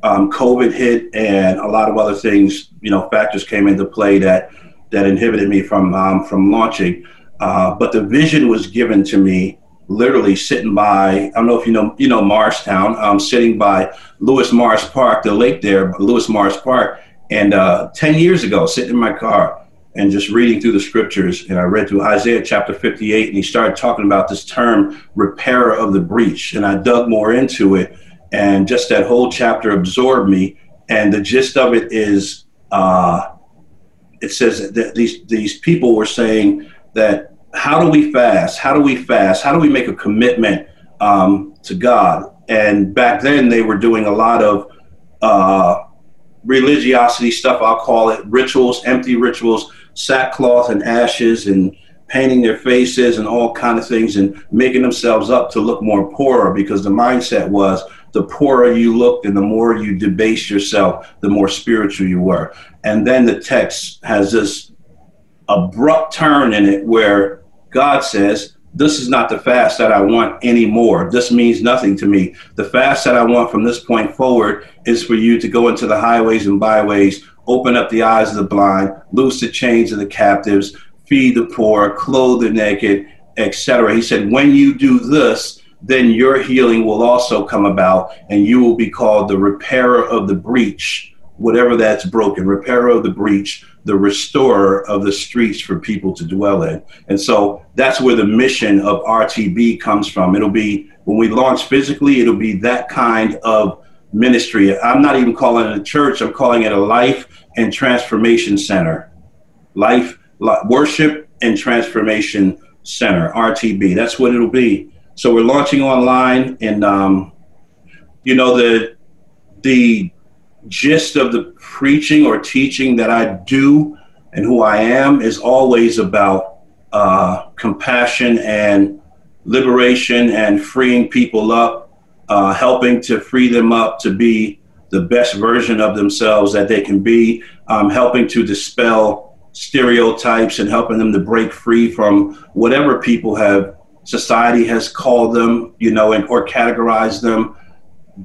um, 0.03 0.31
COVID 0.31 0.73
hit, 0.73 1.15
and 1.15 1.59
a 1.59 1.67
lot 1.67 1.91
of 1.91 1.97
other 1.97 2.15
things, 2.15 2.71
you 2.81 2.91
know, 2.91 3.09
factors 3.11 3.45
came 3.45 3.69
into 3.69 3.85
play 3.85 4.19
that 4.19 4.51
that 4.91 5.07
inhibited 5.07 5.49
me 5.49 5.63
from 5.63 5.95
um, 5.95 6.25
from 6.25 6.51
launching. 6.51 7.05
Uh, 7.41 7.75
but 7.75 7.93
the 7.93 8.03
vision 8.03 8.49
was 8.49 8.67
given 8.67 9.05
to 9.05 9.19
me 9.19 9.59
literally 9.89 10.37
sitting 10.37 10.75
by, 10.75 11.11
I 11.11 11.31
don't 11.31 11.47
know 11.47 11.59
if 11.59 11.67
you 11.67 11.73
know, 11.73 11.95
you 11.99 12.09
know, 12.09 12.23
Morristown, 12.23 12.97
um, 12.99 13.19
sitting 13.19 13.59
by 13.59 13.93
Lewis 14.21 14.53
Morris 14.53 14.87
Park, 14.87 15.23
the 15.23 15.33
lake 15.33 15.63
there, 15.63 15.95
Lewis 15.99 16.29
Morris 16.29 16.59
Park. 16.59 17.01
And 17.31 17.55
uh, 17.55 17.91
10 17.95 18.15
years 18.15 18.45
ago, 18.45 18.67
sitting 18.67 18.91
in 18.91 18.97
my 18.97 19.13
car 19.13 19.67
and 19.95 20.11
just 20.11 20.29
reading 20.31 20.61
through 20.61 20.73
the 20.73 20.81
scriptures, 20.81 21.49
and 21.49 21.59
I 21.59 21.63
read 21.63 21.89
through 21.89 22.03
Isaiah 22.03 22.43
chapter 22.43 22.73
58, 22.73 23.29
and 23.29 23.37
he 23.37 23.43
started 23.43 23.77
talking 23.77 24.05
about 24.05 24.29
this 24.29 24.45
term, 24.45 25.03
repairer 25.15 25.75
of 25.75 25.93
the 25.93 26.01
breach. 26.01 26.55
And 26.55 26.65
I 26.65 26.77
dug 26.77 27.09
more 27.09 27.33
into 27.33 27.75
it, 27.75 27.97
and 28.33 28.69
just 28.69 28.89
that 28.89 29.07
whole 29.07 29.31
chapter 29.31 29.71
absorbed 29.73 30.29
me. 30.29 30.59
And 30.89 31.13
the 31.13 31.21
gist 31.21 31.57
of 31.57 31.75
it 31.75 31.93
is, 31.93 32.45
uh, 32.71 33.35
it 34.21 34.31
says 34.31 34.73
that 34.73 34.95
these, 34.95 35.27
these 35.27 35.59
people 35.59 35.95
were 35.95 36.07
saying, 36.07 36.71
that 36.95 37.35
how 37.55 37.81
do 37.81 37.89
we 37.89 38.13
fast? 38.13 38.59
How 38.59 38.75
do 38.75 38.81
we 38.81 38.97
fast? 38.97 39.43
How 39.43 39.53
do 39.53 39.59
we 39.59 39.69
make 39.69 39.89
a 39.89 39.95
commitment 39.95 40.69
um, 41.01 41.55
to 41.63 41.75
God? 41.75 42.35
And 42.49 42.95
back 42.95 43.21
then, 43.21 43.49
they 43.49 43.63
were 43.63 43.77
doing 43.77 44.07
a 44.07 44.11
lot 44.11 44.43
of 44.43 44.71
uh, 45.23 45.85
religiosity 46.45 47.31
stuff. 47.31 47.61
I'll 47.63 47.81
call 47.81 48.11
it 48.11 48.25
rituals, 48.27 48.85
empty 48.85 49.17
rituals, 49.17 49.73
sackcloth 49.95 50.71
and 50.71 50.83
ashes, 50.83 51.47
and 51.47 51.75
painting 52.09 52.41
their 52.41 52.57
faces 52.57 53.19
and 53.19 53.29
all 53.29 53.53
kind 53.53 53.79
of 53.79 53.87
things, 53.87 54.17
and 54.17 54.43
making 54.51 54.83
themselves 54.83 55.29
up 55.31 55.51
to 55.51 55.61
look 55.61 55.83
more 55.83 56.11
poorer 56.13 56.55
because 56.55 56.83
the 56.83 56.91
mindset 56.91 57.47
was 57.49 57.83
the 58.13 58.25
poorer 58.25 58.73
you 58.73 58.97
looked 58.97 59.27
and 59.27 59.37
the 59.37 59.43
more 59.43 59.77
you 59.77 59.97
debase 59.97 60.51
yourself, 60.51 61.15
the 61.21 61.29
more 61.29 61.49
spiritual 61.49 62.07
you 62.07 62.21
were. 62.21 62.55
And 62.85 63.07
then 63.07 63.25
the 63.25 63.41
text 63.41 64.03
has 64.05 64.33
this 64.33 64.73
abrupt 65.49 66.15
turn 66.15 66.53
in 66.53 66.67
it 66.67 66.85
where 66.85 67.43
God 67.71 68.01
says, 68.01 68.57
This 68.75 68.99
is 68.99 69.09
not 69.09 69.29
the 69.29 69.39
fast 69.39 69.79
that 69.79 69.93
I 69.93 70.01
want 70.01 70.45
anymore. 70.45 71.11
This 71.11 71.31
means 71.31 71.63
nothing 71.63 71.97
to 71.99 72.07
me. 72.07 72.35
The 72.55 72.65
fast 72.65 73.05
that 73.05 73.17
I 73.17 73.25
want 73.25 73.51
from 73.51 73.65
this 73.65 73.81
point 73.81 74.15
forward 74.15 74.69
is 74.87 75.05
for 75.05 75.15
you 75.15 75.41
to 75.41 75.49
go 75.49 75.69
into 75.69 75.87
the 75.87 76.01
highways 76.01 76.47
and 76.47 76.61
byways, 76.61 77.25
open 77.47 77.77
up 77.77 77.91
the 77.91 78.03
eyes 78.03 78.31
of 78.31 78.37
the 78.37 78.45
blind, 78.45 78.93
loose 79.13 79.41
the 79.41 79.49
chains 79.49 79.93
of 79.93 79.99
the 79.99 80.07
captives, 80.07 80.77
feed 81.07 81.35
the 81.35 81.47
poor, 81.47 81.91
clothe 81.91 82.43
the 82.43 82.51
naked, 82.51 83.07
etc. 83.37 83.95
He 83.95 84.03
said, 84.03 84.31
When 84.31 84.55
you 84.55 84.77
do 84.77 84.99
this, 84.99 85.58
then 85.83 86.11
your 86.11 86.43
healing 86.43 86.85
will 86.85 87.03
also 87.03 87.45
come 87.45 87.67
about, 87.67 88.13
and 88.31 88.45
you 88.45 88.61
will 88.61 88.75
be 88.75 88.91
called 88.91 89.29
the 89.29 89.39
repairer 89.39 90.05
of 90.07 90.29
the 90.29 90.35
breach, 90.35 91.15
whatever 91.37 91.77
that's 91.77 92.05
broken, 92.05 92.47
repairer 92.47 92.89
of 92.89 93.03
the 93.05 93.11
breach, 93.11 93.65
the 93.85 93.97
restorer 93.97 94.87
of 94.89 95.05
the 95.05 95.13
streets 95.13 95.61
for 95.61 95.79
people 95.79 96.13
to 96.13 96.25
dwell 96.25 96.65
in. 96.65 96.83
And 97.09 97.21
so 97.21 97.65
that's 97.75 98.01
where 98.01 98.17
the 98.17 98.25
mission 98.25 98.81
of 98.81 99.03
RTB 99.05 99.81
comes 99.81 100.09
from. 100.09 100.35
It'll 100.35 100.51
be 100.51 100.91
when 101.05 101.17
we 101.17 101.29
launch 101.29 101.65
physically, 101.65 102.21
it'll 102.21 102.37
be 102.37 102.59
that 102.59 102.89
kind 102.89 103.37
of 103.37 103.85
ministry. 104.13 104.79
I'm 104.79 105.01
not 105.01 105.17
even 105.17 105.35
calling 105.35 105.71
it 105.71 105.79
a 105.79 105.83
church, 105.83 106.21
I'm 106.21 106.33
calling 106.33 106.63
it 106.63 106.73
a 106.73 106.77
life 106.77 107.45
and 107.57 107.73
transformation 107.73 108.59
center. 108.59 109.11
Life, 109.75 110.19
worship 110.67 111.29
and 111.41 111.57
transformation 111.57 112.59
center, 112.83 113.33
RTB. 113.33 113.95
That's 113.95 114.19
what 114.19 114.35
it'll 114.35 114.51
be. 114.51 114.93
So 115.19 115.35
we're 115.35 115.41
launching 115.41 115.83
online 115.83 116.57
and 116.61 116.85
um, 116.85 117.33
you 118.23 118.37
know 118.37 118.57
the 118.57 118.97
the 119.63 120.13
gist 120.69 121.17
of 121.17 121.33
the 121.33 121.55
preaching 121.59 122.25
or 122.25 122.39
teaching 122.39 122.95
that 122.95 123.11
I 123.11 123.25
do 123.45 123.99
and 124.33 124.45
who 124.45 124.63
I 124.63 124.77
am 124.77 125.21
is 125.21 125.37
always 125.37 125.99
about 125.99 126.59
uh, 126.93 127.49
compassion 127.57 128.39
and 128.39 129.01
liberation 129.45 130.31
and 130.31 130.63
freeing 130.63 131.09
people 131.09 131.51
up, 131.51 132.01
uh, 132.29 132.55
helping 132.55 133.01
to 133.01 133.21
free 133.21 133.49
them 133.49 133.73
up 133.73 133.99
to 133.99 134.15
be 134.15 134.61
the 134.91 135.01
best 135.01 135.35
version 135.35 135.81
of 135.81 135.97
themselves 135.97 136.53
that 136.53 136.69
they 136.69 136.81
can 136.81 137.03
be, 137.03 137.43
um, 137.67 137.91
helping 137.91 138.29
to 138.29 138.47
dispel 138.47 139.37
stereotypes 139.51 140.61
and 140.61 140.71
helping 140.71 140.97
them 140.97 141.13
to 141.13 141.19
break 141.19 141.53
free 141.53 141.91
from 141.91 142.35
whatever 142.53 143.01
people 143.01 143.35
have 143.35 143.78
society 144.09 144.67
has 144.67 144.89
called 144.89 145.35
them, 145.35 145.75
you 145.79 145.91
know, 145.91 146.13
and 146.13 146.25
or 146.29 146.47
categorized 146.47 147.21
them 147.21 147.57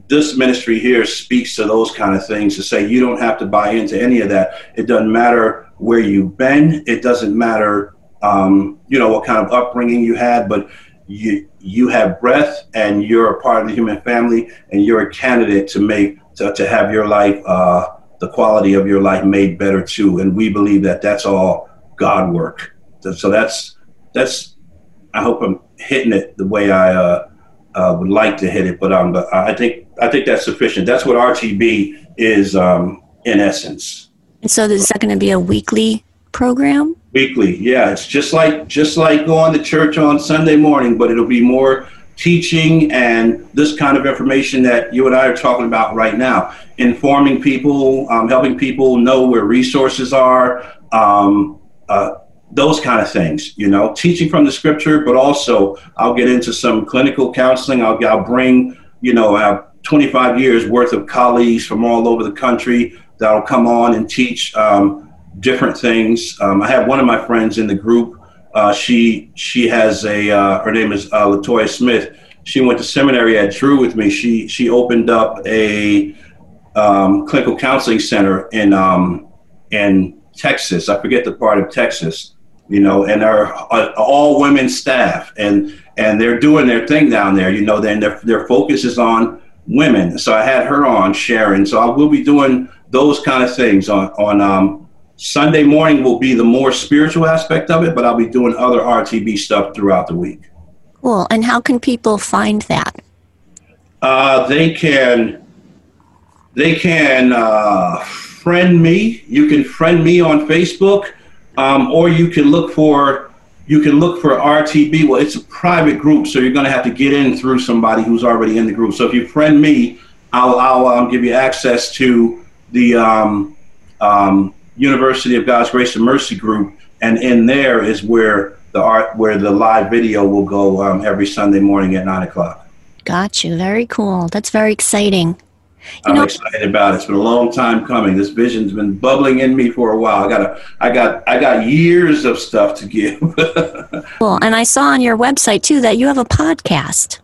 this 0.08 0.36
ministry 0.36 0.80
here 0.80 1.06
speaks 1.06 1.56
to 1.56 1.66
those 1.66 1.92
kind 1.92 2.16
of 2.16 2.26
things 2.26 2.56
to 2.56 2.64
say 2.64 2.88
you 2.88 3.00
don't 3.00 3.20
have 3.20 3.38
to 3.38 3.46
buy 3.46 3.72
into 3.72 4.02
any 4.02 4.22
of 4.22 4.30
that. 4.30 4.54
It 4.76 4.88
doesn't 4.88 5.12
matter 5.12 5.70
where 5.78 6.00
you've 6.00 6.36
been. 6.38 6.84
It 6.88 7.04
doesn't 7.04 7.38
matter, 7.38 7.96
um, 8.22 8.80
you 8.88 8.98
know, 8.98 9.10
what 9.10 9.26
kind 9.26 9.46
of 9.46 9.52
upbringing 9.54 10.04
you 10.04 10.16
had. 10.16 10.50
But 10.50 10.70
you 11.08 11.50
you 11.60 11.90
have 11.90 12.20
breath 12.20 12.66
and 12.74 13.04
you're 13.04 13.38
a 13.38 13.42
part 13.42 13.62
of 13.62 13.68
the 13.68 13.76
human 13.76 14.02
family 14.02 14.50
and 14.72 14.84
you're 14.84 15.02
a 15.02 15.12
candidate 15.12 15.68
to 15.70 15.80
make 15.80 16.18
to, 16.36 16.54
to 16.54 16.68
have 16.68 16.92
your 16.92 17.08
life 17.08 17.44
uh, 17.46 17.88
the 18.20 18.30
quality 18.30 18.74
of 18.74 18.88
your 18.88 19.02
life 19.02 19.26
made 19.26 19.60
better 19.60 19.84
too 19.84 20.20
and 20.20 20.34
we 20.34 20.50
believe 20.50 20.82
that 20.82 21.02
that's 21.02 21.26
all 21.26 21.70
god 21.98 22.34
work 22.34 22.74
so 23.16 23.30
that's 23.30 23.78
that's 24.14 24.56
i 25.14 25.22
hope 25.22 25.42
i'm 25.42 25.60
hitting 25.84 26.14
it 26.14 26.38
the 26.38 26.48
way 26.48 26.72
i 26.72 26.94
uh, 26.94 27.30
uh, 27.76 27.96
would 28.00 28.10
like 28.10 28.38
to 28.38 28.50
hit 28.50 28.66
it 28.66 28.80
but 28.80 28.92
um 28.92 29.12
but 29.12 29.34
i 29.34 29.54
think 29.54 29.88
i 30.02 30.08
think 30.08 30.26
that's 30.26 30.46
sufficient. 30.46 30.86
That's 30.86 31.06
what 31.06 31.16
rtb 31.16 32.06
is 32.18 32.56
um 32.56 33.04
in 33.26 33.40
essence. 33.40 34.10
And 34.42 34.52
so 34.52 34.66
is 34.66 34.88
that 34.90 35.00
going 35.00 35.14
to 35.14 35.20
be 35.20 35.32
a 35.32 35.40
weekly 35.40 36.04
program? 36.32 36.96
Weekly, 37.14 37.58
yeah. 37.58 37.92
It's 37.92 38.06
just 38.06 38.34
like 38.34 38.68
just 38.68 38.98
like 38.98 39.26
going 39.26 39.54
to 39.54 39.64
church 39.64 39.98
on 39.98 40.20
Sunday 40.20 40.56
morning, 40.56 40.98
but 40.98 41.10
it'll 41.12 41.28
be 41.28 41.42
more 41.42 41.88
teaching 42.16 42.92
and 42.92 43.48
this 43.54 43.76
kind 43.76 43.98
of 43.98 44.06
information 44.06 44.62
that 44.64 44.94
you 44.94 45.08
and 45.08 45.16
I 45.16 45.28
are 45.28 45.36
talking 45.36 45.66
about 45.66 45.96
right 45.96 46.18
now, 46.18 46.56
informing 46.78 47.42
people, 47.42 48.08
um, 48.10 48.28
helping 48.28 48.58
people 48.58 48.98
know 48.98 49.28
where 49.28 49.46
resources 49.46 50.14
are, 50.14 50.74
um, 50.92 51.60
uh, 51.90 52.16
those 52.56 52.80
kind 52.80 53.02
of 53.02 53.12
things. 53.12 53.58
You 53.58 53.70
know, 53.70 53.94
teaching 53.94 54.30
from 54.30 54.46
the 54.46 54.52
scripture, 54.52 55.04
but 55.04 55.16
also 55.16 55.76
I'll 55.98 56.14
get 56.14 56.30
into 56.30 56.54
some 56.54 56.86
clinical 56.86 57.34
counseling. 57.34 57.82
I'll, 57.82 58.04
I'll 58.06 58.24
bring, 58.24 58.78
you 59.02 59.14
know, 59.14 59.36
have 59.36 59.68
25 59.84 60.40
years 60.40 60.68
worth 60.68 60.94
of 60.94 61.08
colleagues 61.08 61.66
from 61.66 61.84
all 61.84 62.08
over 62.08 62.24
the 62.24 62.32
country 62.32 63.00
that'll 63.18 63.42
come 63.42 63.68
on 63.68 63.96
and 63.96 64.10
teach. 64.10 64.56
Um, 64.56 65.04
different 65.40 65.78
things. 65.78 66.40
Um, 66.42 66.62
I 66.62 66.68
have 66.68 66.88
one 66.88 67.00
of 67.00 67.06
my 67.06 67.24
friends 67.26 67.58
in 67.58 67.68
the 67.68 67.76
group. 67.76 68.20
Uh, 68.54 68.74
she 68.74 69.32
she 69.36 69.68
has 69.68 70.06
a 70.06 70.30
uh, 70.30 70.64
her 70.64 70.72
name 70.72 70.92
is 70.92 71.12
uh, 71.12 71.26
Latoya 71.26 71.68
Smith. 71.68 72.18
She 72.44 72.62
went 72.62 72.78
to 72.80 72.84
seminary 72.84 73.38
at 73.38 73.54
Drew 73.54 73.80
with 73.80 73.96
me. 73.96 74.10
She 74.10 74.48
she 74.48 74.70
opened 74.70 75.10
up 75.10 75.46
a 75.46 76.16
um, 76.76 77.26
clinical 77.28 77.58
counseling 77.58 78.00
center 78.00 78.48
in 78.50 78.74
um, 78.74 79.28
in 79.72 80.22
Texas. 80.36 80.88
I 80.90 81.02
forget 81.02 81.26
the 81.26 81.34
part 81.34 81.60
of 81.60 81.70
Texas, 81.72 82.33
you 82.74 82.80
know, 82.80 83.06
and 83.06 83.24
are 83.24 83.54
all 83.96 84.42
women 84.42 84.68
staff, 84.68 85.32
and 85.38 85.80
and 85.98 86.20
they're 86.20 86.40
doing 86.40 86.66
their 86.66 86.88
thing 86.88 87.08
down 87.08 87.36
there. 87.36 87.52
You 87.52 87.62
know, 87.62 87.80
then 87.80 88.00
their 88.00 88.20
their 88.24 88.48
focus 88.48 88.84
is 88.84 88.98
on 88.98 89.40
women. 89.68 90.18
So 90.18 90.34
I 90.34 90.44
had 90.44 90.66
her 90.66 90.84
on 90.84 91.14
sharing. 91.14 91.68
So 91.68 91.80
I 91.80 91.86
will 91.86 92.10
be 92.10 92.24
doing 92.24 92.68
those 92.90 93.20
kind 93.20 93.44
of 93.44 93.56
things 93.56 93.90
on 93.90 94.08
on 94.14 94.42
um, 94.42 94.90
Sunday 95.18 95.62
morning 95.62 96.04
will 96.04 96.18
be 96.18 96.34
the 96.34 96.44
more 96.44 96.72
spiritual 96.72 97.28
aspect 97.28 97.70
of 97.70 97.84
it, 97.84 97.94
but 97.94 98.06
I'll 98.06 98.18
be 98.18 98.28
doing 98.28 98.56
other 98.56 98.80
RTB 98.80 99.38
stuff 99.38 99.76
throughout 99.76 100.08
the 100.08 100.16
week. 100.16 100.42
Cool. 100.96 101.28
And 101.30 101.46
how 101.46 101.62
can 101.62 101.80
people 101.80 102.18
find 102.18 102.64
that? 102.64 103.04
Uh, 104.02 104.48
they 104.48 104.74
can 104.74 105.46
they 106.56 106.74
can 106.74 107.34
uh, 107.34 108.00
friend 108.44 108.82
me. 108.82 109.24
You 109.28 109.48
can 109.48 109.64
friend 109.64 110.04
me 110.04 110.22
on 110.22 110.48
Facebook, 110.48 111.14
um, 111.58 111.92
or 111.92 112.10
you 112.10 112.30
can 112.30 112.52
look 112.52 112.72
for 112.72 113.32
you 113.66 113.82
can 113.82 114.00
look 114.00 114.22
for 114.22 114.32
RTB. 114.32 115.08
Well, 115.08 115.22
it's 115.22 115.36
a 115.36 115.42
private 115.42 116.00
group, 116.00 116.28
so 116.28 116.40
you're 116.40 116.52
going 116.52 116.66
to 116.66 116.72
have 116.72 116.84
to 116.84 116.92
get 116.92 117.14
in 117.14 117.38
through 117.38 117.60
somebody 117.60 118.04
who's 118.04 118.24
already 118.24 118.58
in 118.58 118.66
the 118.66 118.74
group. 118.74 118.94
So 118.94 119.08
if 119.08 119.14
you 119.14 119.26
friend 119.26 119.62
me, 119.62 120.00
I'll, 120.34 120.60
I'll 120.60 120.86
um, 120.88 121.10
give 121.10 121.24
you 121.24 121.32
access 121.32 121.94
to 121.94 122.44
the 122.72 122.96
um, 122.96 123.56
um 124.02 124.54
University 124.76 125.36
of 125.36 125.46
God's 125.46 125.70
Grace 125.70 125.96
and 125.96 126.04
Mercy 126.04 126.36
group, 126.36 126.74
and 127.02 127.20
in 127.20 127.46
there 127.46 127.84
is 127.84 128.04
where 128.04 128.58
the 128.72 128.82
art, 128.82 129.16
where 129.16 129.38
the 129.38 129.52
live 129.52 129.92
video 129.92 130.28
will 130.28 130.46
go 130.46 130.82
um, 130.82 131.06
every 131.06 131.28
Sunday 131.28 131.60
morning 131.60 131.96
at 131.96 132.06
nine 132.06 132.24
o'clock. 132.24 132.68
Got 133.06 133.44
you. 133.44 133.56
Very 133.56 133.86
cool. 133.86 134.28
That's 134.30 134.50
very 134.50 134.74
exciting. 134.74 135.38
You 136.06 136.14
I'm 136.14 136.24
excited 136.24 136.64
about 136.64 136.94
it. 136.94 136.98
It's 136.98 137.06
been 137.06 137.16
a 137.16 137.20
long 137.20 137.52
time 137.52 137.86
coming. 137.86 138.16
This 138.16 138.30
vision's 138.30 138.74
been 138.74 138.98
bubbling 138.98 139.40
in 139.40 139.56
me 139.56 139.70
for 139.70 139.92
a 139.92 139.98
while. 139.98 140.24
I 140.24 140.30
got 140.30 140.42
a, 140.42 140.62
I 140.80 140.92
got, 140.92 141.28
I 141.28 141.40
got 141.40 141.66
years 141.66 142.26
of 142.26 142.40
stuff 142.40 142.78
to 142.80 142.88
give. 142.88 143.20
cool. 144.20 144.40
And 144.42 144.56
I 144.56 144.64
saw 144.64 144.84
on 144.84 145.02
your 145.02 145.18
website 145.18 145.64
too 145.64 145.82
that 145.82 145.98
you 145.98 146.08
have 146.08 146.18
a 146.18 146.26
podcast. 146.26 147.20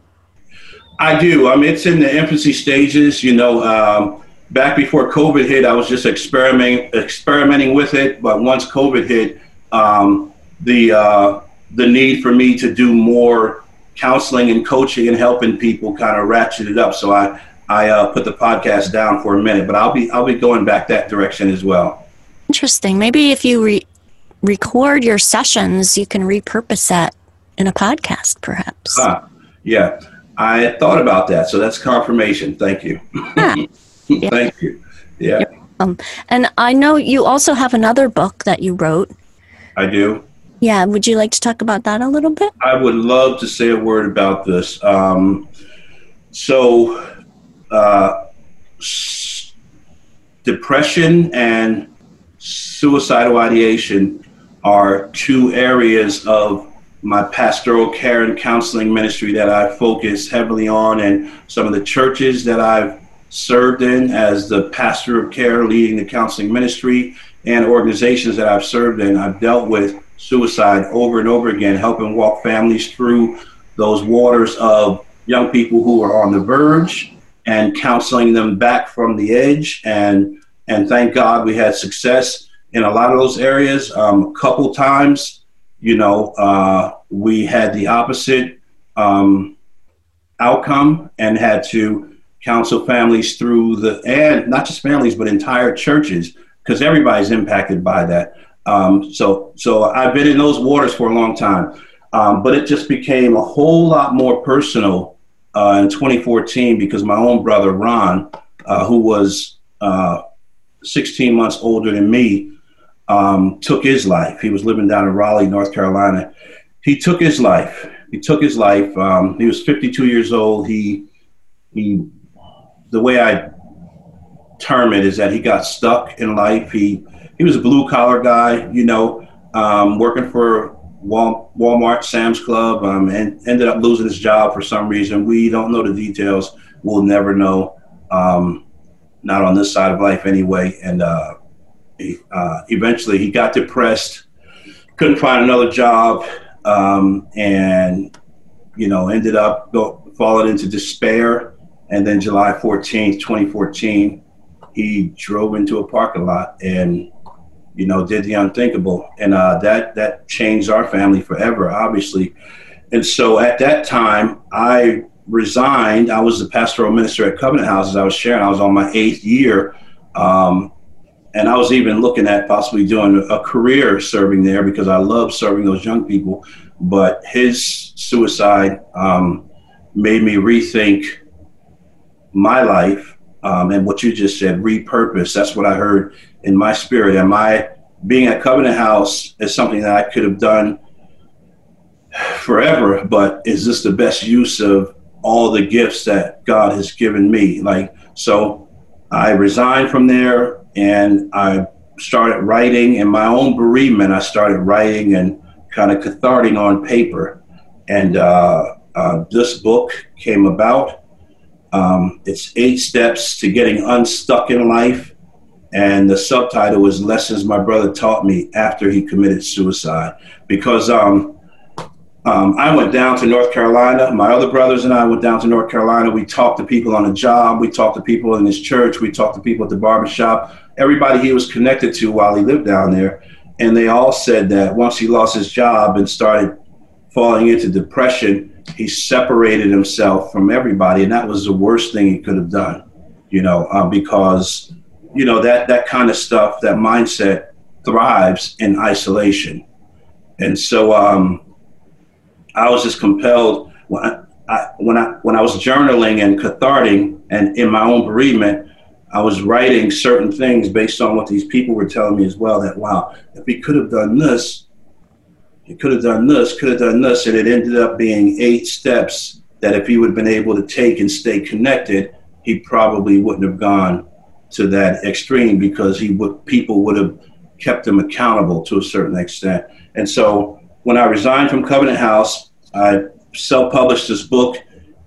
I 1.00 1.18
do. 1.18 1.48
I 1.50 1.56
mean, 1.56 1.74
it's 1.74 1.86
in 1.86 2.00
the 2.00 2.14
infancy 2.14 2.52
stages. 2.52 3.24
You 3.24 3.34
know, 3.34 3.64
um, 3.64 4.24
back 4.52 4.76
before 4.76 5.12
COVID 5.12 5.48
hit, 5.48 5.66
I 5.66 5.74
was 5.74 5.88
just 5.88 6.06
experimenting 6.06 6.92
experimenting 6.94 7.74
with 7.74 7.94
it. 7.94 8.22
But 8.22 8.42
once 8.42 8.66
COVID 8.66 9.08
hit, 9.08 9.42
um, 9.72 10.34
the 10.62 10.92
uh, 10.92 11.42
the 11.72 11.88
need 11.88 12.22
for 12.22 12.34
me 12.34 12.58
to 12.58 12.74
do 12.74 12.94
more 12.94 13.64
counseling 13.96 14.50
and 14.50 14.66
coaching 14.66 15.08
and 15.08 15.18
helping 15.18 15.58
people 15.58 15.96
kind 15.96 16.18
of 16.18 16.28
ratcheted 16.28 16.78
up. 16.78 16.94
So 16.94 17.14
I 17.14 17.42
I 17.70 17.90
uh, 17.90 18.12
put 18.12 18.26
the 18.26 18.34
podcast 18.34 18.92
down 18.92 19.22
for 19.22 19.38
a 19.38 19.42
minute, 19.42 19.68
but 19.68 19.76
I'll 19.76 19.94
be 19.94 20.10
I'll 20.12 20.26
be 20.26 20.36
going 20.36 20.66
back 20.66 20.88
that 20.88 21.08
direction 21.08 21.50
as 21.50 21.64
well. 21.64 22.06
Interesting. 22.48 22.98
Maybe 22.98 23.32
if 23.32 23.46
you 23.46 23.64
re- 23.64 23.86
record 24.42 25.04
your 25.04 25.20
sessions, 25.20 25.98
you 25.98 26.08
can 26.08 26.24
repurpose 26.24 26.90
that 26.90 27.16
in 27.58 27.68
a 27.68 27.74
podcast, 27.74 28.42
perhaps. 28.42 28.98
Ah, 29.00 29.30
yeah, 29.64 30.00
I 30.38 30.76
thought 30.80 31.00
about 31.00 31.28
that. 31.28 31.50
So 31.50 31.60
that's 31.60 31.78
confirmation. 31.78 32.56
Thank 32.56 32.84
you. 32.84 33.00
Yeah. 33.38 33.56
Yeah. 34.10 34.30
Thank 34.32 34.60
you. 34.64 34.84
Yeah. 35.20 35.44
Um, 35.80 36.00
and 36.30 36.52
I 36.58 36.74
know 36.74 36.96
you 36.96 37.26
also 37.26 37.54
have 37.54 37.76
another 37.76 38.10
book 38.10 38.44
that 38.46 38.64
you 38.64 38.74
wrote. 38.74 39.12
I 39.78 39.86
do. 39.86 40.24
Yeah. 40.62 40.84
Would 40.86 41.06
you 41.06 41.16
like 41.16 41.30
to 41.34 41.40
talk 41.40 41.62
about 41.62 41.84
that 41.84 42.02
a 42.02 42.08
little 42.08 42.32
bit? 42.32 42.52
I 42.64 42.76
would 42.76 42.96
love 42.96 43.40
to 43.42 43.48
say 43.48 43.70
a 43.70 43.78
word 43.78 44.08
about 44.08 44.46
this. 44.46 44.84
Um, 44.84 45.48
so, 46.32 47.19
uh, 47.72 48.26
depression 50.44 51.34
and 51.34 51.94
suicidal 52.38 53.38
ideation 53.38 54.26
are 54.64 55.10
two 55.10 55.54
areas 55.54 56.26
of 56.26 56.66
my 57.02 57.24
pastoral 57.24 57.90
care 57.90 58.24
and 58.24 58.38
counseling 58.38 58.94
ministry 58.94 59.32
that 59.34 59.50
I 59.50 59.76
focus 59.78 60.30
heavily 60.30 60.68
on, 60.68 61.00
and 61.00 61.32
some 61.48 61.66
of 61.66 61.74
the 61.74 61.84
churches 61.84 62.44
that 62.46 62.60
I've 62.60 63.02
served 63.30 63.82
in 63.82 64.12
as 64.12 64.50
the 64.50 64.70
pastor 64.70 65.24
of 65.24 65.32
care, 65.32 65.66
leading 65.66 65.98
the 65.98 66.06
counseling 66.06 66.52
ministry, 66.52 67.16
and 67.46 67.66
organizations 67.66 68.36
that 68.36 68.50
I've 68.50 68.66
served 68.66 69.00
in. 69.00 69.16
I've 69.16 69.40
dealt 69.40 69.70
with 69.70 70.04
suicide 70.18 70.86
over 70.86 71.20
and 71.20 71.30
over 71.30 71.50
again, 71.50 71.78
helping 71.78 72.16
walk 72.16 72.44
families 72.44 72.92
through 72.92 73.40
those 73.78 74.04
waters 74.04 74.58
of 74.58 75.06
young 75.26 75.52
people 75.52 75.84
who 75.84 76.02
are 76.02 76.22
on 76.22 76.34
the 76.34 76.40
verge 76.40 77.14
and 77.46 77.76
counseling 77.76 78.34
them 78.34 78.58
back 78.58 78.88
from 78.88 79.16
the 79.16 79.34
edge. 79.34 79.82
And 79.86 80.44
and 80.68 80.88
thank 80.88 81.16
God 81.16 81.46
we 81.46 81.56
had 81.56 81.74
success 81.76 82.48
in 82.74 82.84
a 82.84 82.92
lot 82.92 83.12
of 83.12 83.20
those 83.20 83.40
areas. 83.40 83.92
Um, 83.96 84.28
a 84.28 84.32
couple 84.34 84.74
times, 84.74 85.46
you 85.80 85.98
know, 85.98 86.28
uh, 86.34 86.98
we 87.10 87.46
had 87.46 87.74
the 87.74 87.88
opposite 87.88 88.60
um, 88.96 89.58
outcome 90.40 91.10
and 91.18 91.38
had 91.38 91.64
to 91.64 92.16
counsel 92.44 92.86
families 92.86 93.38
through 93.38 93.76
the 93.78 94.02
and 94.06 94.48
not 94.48 94.66
just 94.66 94.82
families 94.82 95.14
but 95.14 95.28
entire 95.28 95.76
churches 95.76 96.38
because 96.64 96.82
everybody's 96.82 97.32
impacted 97.32 97.84
by 97.84 98.06
that. 98.06 98.36
Um, 98.66 99.12
so 99.12 99.54
so 99.56 99.86
I've 99.86 100.14
been 100.14 100.28
in 100.28 100.38
those 100.38 100.60
waters 100.60 100.94
for 100.94 101.10
a 101.10 101.14
long 101.14 101.36
time, 101.36 101.82
um, 102.14 102.44
but 102.44 102.56
it 102.56 102.66
just 102.66 102.88
became 102.88 103.36
a 103.36 103.42
whole 103.42 103.88
lot 103.88 104.14
more 104.14 104.42
personal 104.44 105.19
uh, 105.56 105.80
in 105.84 105.90
2014 105.90 106.78
because 106.78 107.04
my 107.04 107.16
own 107.16 107.44
brother 107.44 107.72
Ron, 107.72 108.32
uh, 108.66 108.86
who 108.86 109.00
was 109.00 109.58
uh, 109.82 110.22
16 110.84 111.34
months 111.34 111.58
older 111.62 111.92
than 111.92 112.10
me, 112.10 112.54
um, 113.08 113.60
took 113.60 113.84
his 113.84 114.08
life. 114.08 114.40
He 114.40 114.50
was 114.50 114.64
living 114.64 114.88
down 114.88 115.08
in 115.08 115.14
Raleigh, 115.14 115.48
North 115.48 115.74
Carolina. 115.74 116.34
He 116.84 116.98
took 116.98 117.20
his 117.20 117.40
life. 117.40 117.90
He 118.12 118.20
took 118.20 118.42
his 118.42 118.58
life. 118.58 118.96
Um, 118.98 119.38
he 119.40 119.46
was 119.46 119.64
52 119.64 120.06
years 120.06 120.32
old. 120.32 120.68
He 120.68 121.06
he 121.74 122.08
the 122.90 123.00
way 123.00 123.20
I 123.20 123.50
term 124.60 124.94
it 124.94 125.06
is 125.06 125.18
that 125.18 125.32
he 125.32 125.40
got 125.40 125.66
stuck 125.66 126.20
in 126.20 126.36
life. 126.36 126.72
He 126.72 127.06
he 127.38 127.44
was 127.44 127.56
a 127.56 127.62
blue 127.62 127.88
collar 127.90 128.22
guy, 128.22 128.72
you 128.72 128.86
know, 128.86 129.28
um, 129.54 129.98
working 129.98 130.30
for 130.30 130.79
Walmart, 131.06 132.04
Sam's 132.04 132.44
Club, 132.44 132.84
um, 132.84 133.10
and 133.10 133.40
ended 133.48 133.68
up 133.68 133.82
losing 133.82 134.06
his 134.06 134.20
job 134.20 134.54
for 134.54 134.62
some 134.62 134.88
reason. 134.88 135.26
We 135.26 135.50
don't 135.50 135.72
know 135.72 135.84
the 135.84 135.94
details. 135.94 136.56
We'll 136.84 137.04
never 137.04 137.36
know. 137.36 137.80
Um, 138.12 138.68
not 139.24 139.44
on 139.44 139.54
this 139.54 139.72
side 139.74 139.92
of 139.92 140.00
life, 140.00 140.26
anyway. 140.26 140.80
And 140.84 141.02
uh, 141.02 141.36
he, 141.98 142.18
uh, 142.32 142.62
eventually, 142.70 143.18
he 143.18 143.32
got 143.32 143.54
depressed, 143.54 144.28
couldn't 144.96 145.18
find 145.18 145.44
another 145.44 145.70
job, 145.70 146.26
um, 146.66 147.28
and 147.36 148.18
you 148.76 148.88
know, 148.88 149.10
ended 149.10 149.36
up 149.36 149.74
go, 149.74 150.12
falling 150.18 150.50
into 150.50 150.68
despair 150.68 151.60
and 151.90 152.06
then 152.06 152.22
July 152.22 152.54
14th, 152.54 153.20
2014, 153.20 154.24
he 154.74 155.14
drove 155.18 155.56
into 155.56 155.80
a 155.80 155.88
parking 155.88 156.26
lot 156.26 156.56
and, 156.62 157.12
you 157.80 157.88
know, 157.88 158.06
did 158.06 158.26
the 158.26 158.34
unthinkable. 158.34 159.10
And 159.20 159.34
uh, 159.34 159.58
that, 159.60 159.96
that 159.96 160.28
changed 160.28 160.70
our 160.70 160.86
family 160.88 161.22
forever, 161.22 161.72
obviously. 161.72 162.36
and 162.92 163.06
so 163.06 163.40
at 163.40 163.58
that 163.60 163.86
time, 163.86 164.42
I 164.52 165.06
resigned. 165.28 166.12
I 166.12 166.20
was 166.20 166.40
the 166.40 166.50
pastoral 166.50 166.92
minister 166.92 167.32
at 167.32 167.40
Covenant 167.40 167.70
House, 167.70 167.88
as 167.88 167.96
I 167.96 168.04
was 168.04 168.14
sharing. 168.14 168.44
I 168.44 168.50
was 168.50 168.60
on 168.60 168.74
my 168.74 168.92
eighth 168.92 169.24
year. 169.24 169.78
Um, 170.14 170.74
and 171.34 171.48
I 171.48 171.56
was 171.56 171.72
even 171.72 172.02
looking 172.02 172.28
at 172.28 172.50
possibly 172.50 172.86
doing 172.86 173.26
a 173.30 173.40
career 173.40 174.02
serving 174.02 174.44
there 174.44 174.64
because 174.64 174.90
I 174.90 174.98
love 174.98 175.34
serving 175.34 175.64
those 175.64 175.86
young 175.86 176.04
people. 176.04 176.44
But 176.82 177.22
his 177.26 177.94
suicide 177.96 178.82
um, 178.94 179.50
made 179.96 180.24
me 180.24 180.36
rethink 180.36 181.06
my 182.34 182.62
life 182.62 183.16
um, 183.44 183.72
and 183.72 183.86
what 183.86 184.04
you 184.04 184.12
just 184.12 184.38
said, 184.38 184.58
repurpose. 184.58 185.34
That's 185.34 185.56
what 185.56 185.66
I 185.66 185.76
heard 185.76 186.16
in 186.44 186.56
my 186.56 186.74
spirit. 186.74 187.16
And 187.16 187.30
my 187.30 187.70
being 188.08 188.28
at 188.28 188.42
Covenant 188.42 188.76
House 188.78 189.36
is 189.40 189.54
something 189.54 189.82
that 189.82 189.96
I 189.96 190.10
could 190.10 190.24
have 190.24 190.40
done 190.40 190.80
forever, 192.38 193.06
but 193.06 193.42
is 193.46 193.66
this 193.66 193.84
the 193.84 193.92
best 193.92 194.24
use 194.24 194.60
of 194.60 194.96
all 195.22 195.52
the 195.52 195.66
gifts 195.66 196.06
that 196.06 196.46
God 196.46 196.74
has 196.74 196.92
given 196.92 197.30
me? 197.30 197.62
Like, 197.62 197.94
so 198.14 198.70
I 199.12 199.32
resigned 199.32 199.90
from 199.90 200.08
there 200.08 200.62
and 200.76 201.30
I 201.34 201.68
started 202.00 202.42
writing 202.42 202.96
in 202.96 203.08
my 203.08 203.26
own 203.26 203.56
bereavement. 203.56 204.14
I 204.14 204.20
started 204.20 204.60
writing 204.60 205.16
and 205.16 205.42
kind 205.72 205.92
of 205.92 206.02
cathartic 206.02 206.56
on 206.56 206.86
paper. 206.86 207.44
And 207.88 208.18
uh, 208.18 208.76
uh, 208.96 209.26
this 209.32 209.60
book 209.60 209.92
came 210.18 210.46
about. 210.46 211.04
Um, 211.72 212.22
it's 212.26 212.54
eight 212.56 212.78
steps 212.78 213.40
to 213.40 213.52
getting 213.52 213.84
unstuck 213.84 214.50
in 214.50 214.68
life. 214.68 215.16
And 215.74 216.10
the 216.10 216.18
subtitle 216.18 216.82
was 216.82 217.02
Lessons 217.02 217.46
My 217.46 217.60
Brother 217.60 217.94
Taught 217.94 218.26
Me 218.26 218.50
After 218.56 218.90
He 218.90 219.04
Committed 219.04 219.44
Suicide. 219.44 220.16
Because 220.48 220.90
um, 220.90 221.40
um, 222.26 222.58
I 222.58 222.76
went 222.76 222.92
down 222.92 223.18
to 223.20 223.26
North 223.26 223.54
Carolina. 223.54 224.12
My 224.12 224.32
other 224.32 224.52
brothers 224.52 224.84
and 224.84 224.94
I 224.94 225.06
went 225.06 225.22
down 225.22 225.40
to 225.42 225.48
North 225.48 225.72
Carolina. 225.72 226.10
We 226.10 226.26
talked 226.26 226.58
to 226.58 226.66
people 226.66 226.96
on 226.96 227.08
the 227.08 227.14
job. 227.14 227.60
We 227.60 227.70
talked 227.70 227.96
to 227.98 228.02
people 228.02 228.36
in 228.36 228.46
his 228.46 228.62
church. 228.62 229.00
We 229.00 229.12
talked 229.12 229.36
to 229.36 229.42
people 229.42 229.64
at 229.64 229.70
the 229.70 229.78
barbershop. 229.78 230.56
Everybody 230.78 231.20
he 231.20 231.34
was 231.34 231.52
connected 231.52 231.94
to 231.96 232.12
while 232.12 232.36
he 232.36 232.44
lived 232.44 232.66
down 232.66 232.92
there. 232.92 233.24
And 233.60 233.76
they 233.76 233.88
all 233.88 234.12
said 234.12 234.50
that 234.50 234.76
once 234.76 234.98
he 234.98 235.08
lost 235.08 235.36
his 235.36 235.52
job 235.52 235.98
and 235.98 236.10
started 236.10 236.58
falling 237.14 237.48
into 237.48 237.70
depression, 237.70 238.64
he 238.76 238.88
separated 238.88 239.70
himself 239.72 240.32
from 240.32 240.50
everybody. 240.50 241.04
And 241.04 241.12
that 241.12 241.28
was 241.28 241.46
the 241.46 241.54
worst 241.54 241.94
thing 241.94 242.08
he 242.08 242.20
could 242.20 242.36
have 242.36 242.50
done, 242.50 242.90
you 243.30 243.42
know, 243.42 243.66
uh, 243.66 243.88
because, 243.88 244.74
you 245.20 245.26
know, 245.26 245.42
that, 245.42 245.68
that 245.68 245.86
kind 245.86 246.10
of 246.10 246.16
stuff, 246.16 246.62
that 246.62 246.78
mindset 246.78 247.50
thrives 247.84 248.56
in 248.60 248.80
isolation. 248.80 249.68
And 250.40 250.58
so, 250.58 250.94
um, 250.94 251.56
I 252.56 252.70
was 252.70 252.84
just 252.84 253.02
compelled 253.02 253.74
when 253.90 254.06
I, 254.06 254.24
I, 254.48 254.68
when 254.78 254.98
I 254.98 255.06
when 255.24 255.36
I 255.36 255.42
was 255.42 255.58
journaling 255.58 256.24
and 256.24 256.40
cathartic 256.40 257.16
and 257.30 257.58
in 257.58 257.70
my 257.70 257.84
own 257.84 258.06
bereavement, 258.06 258.72
I 259.14 259.22
was 259.22 259.42
writing 259.42 259.92
certain 259.92 260.32
things 260.32 260.70
based 260.70 261.02
on 261.02 261.18
what 261.18 261.28
these 261.28 261.44
people 261.46 261.76
were 261.76 261.90
telling 261.90 262.16
me 262.16 262.26
as 262.26 262.38
well. 262.38 262.62
That 262.62 262.78
wow, 262.78 263.14
if 263.36 263.46
he 263.46 263.60
could 263.60 263.76
have 263.76 263.92
done 263.92 264.18
this, 264.18 264.68
he 265.64 265.76
could 265.76 265.92
have 265.92 266.02
done 266.02 266.28
this, 266.28 266.58
could 266.58 266.70
have 266.70 266.80
done 266.80 267.02
this, 267.02 267.28
and 267.28 267.36
it 267.36 267.46
ended 267.46 267.76
up 267.76 267.98
being 267.98 268.42
eight 268.42 268.68
steps 268.68 269.42
that 269.60 269.76
if 269.76 269.86
he 269.86 269.98
would 269.98 270.12
have 270.12 270.16
been 270.16 270.28
able 270.28 270.56
to 270.56 270.66
take 270.66 271.00
and 271.00 271.12
stay 271.12 271.42
connected, 271.42 272.16
he 272.44 272.60
probably 272.60 273.22
wouldn't 273.22 273.44
have 273.44 273.60
gone 273.60 274.09
to 274.52 274.68
that 274.68 275.04
extreme 275.04 275.60
because 275.60 276.00
he 276.00 276.12
would 276.12 276.46
people 276.46 276.84
would 276.84 276.98
have 276.98 277.20
kept 277.60 277.88
him 277.88 278.00
accountable 278.00 278.64
to 278.64 278.80
a 278.80 278.82
certain 278.82 279.18
extent. 279.18 279.66
And 279.96 280.10
so 280.10 280.60
when 280.84 280.98
I 280.98 281.06
resigned 281.06 281.50
from 281.50 281.66
Covenant 281.66 281.98
House, 281.98 282.52
I 282.74 283.04
self 283.36 283.72
published 283.72 284.08
this 284.08 284.24
book 284.24 284.58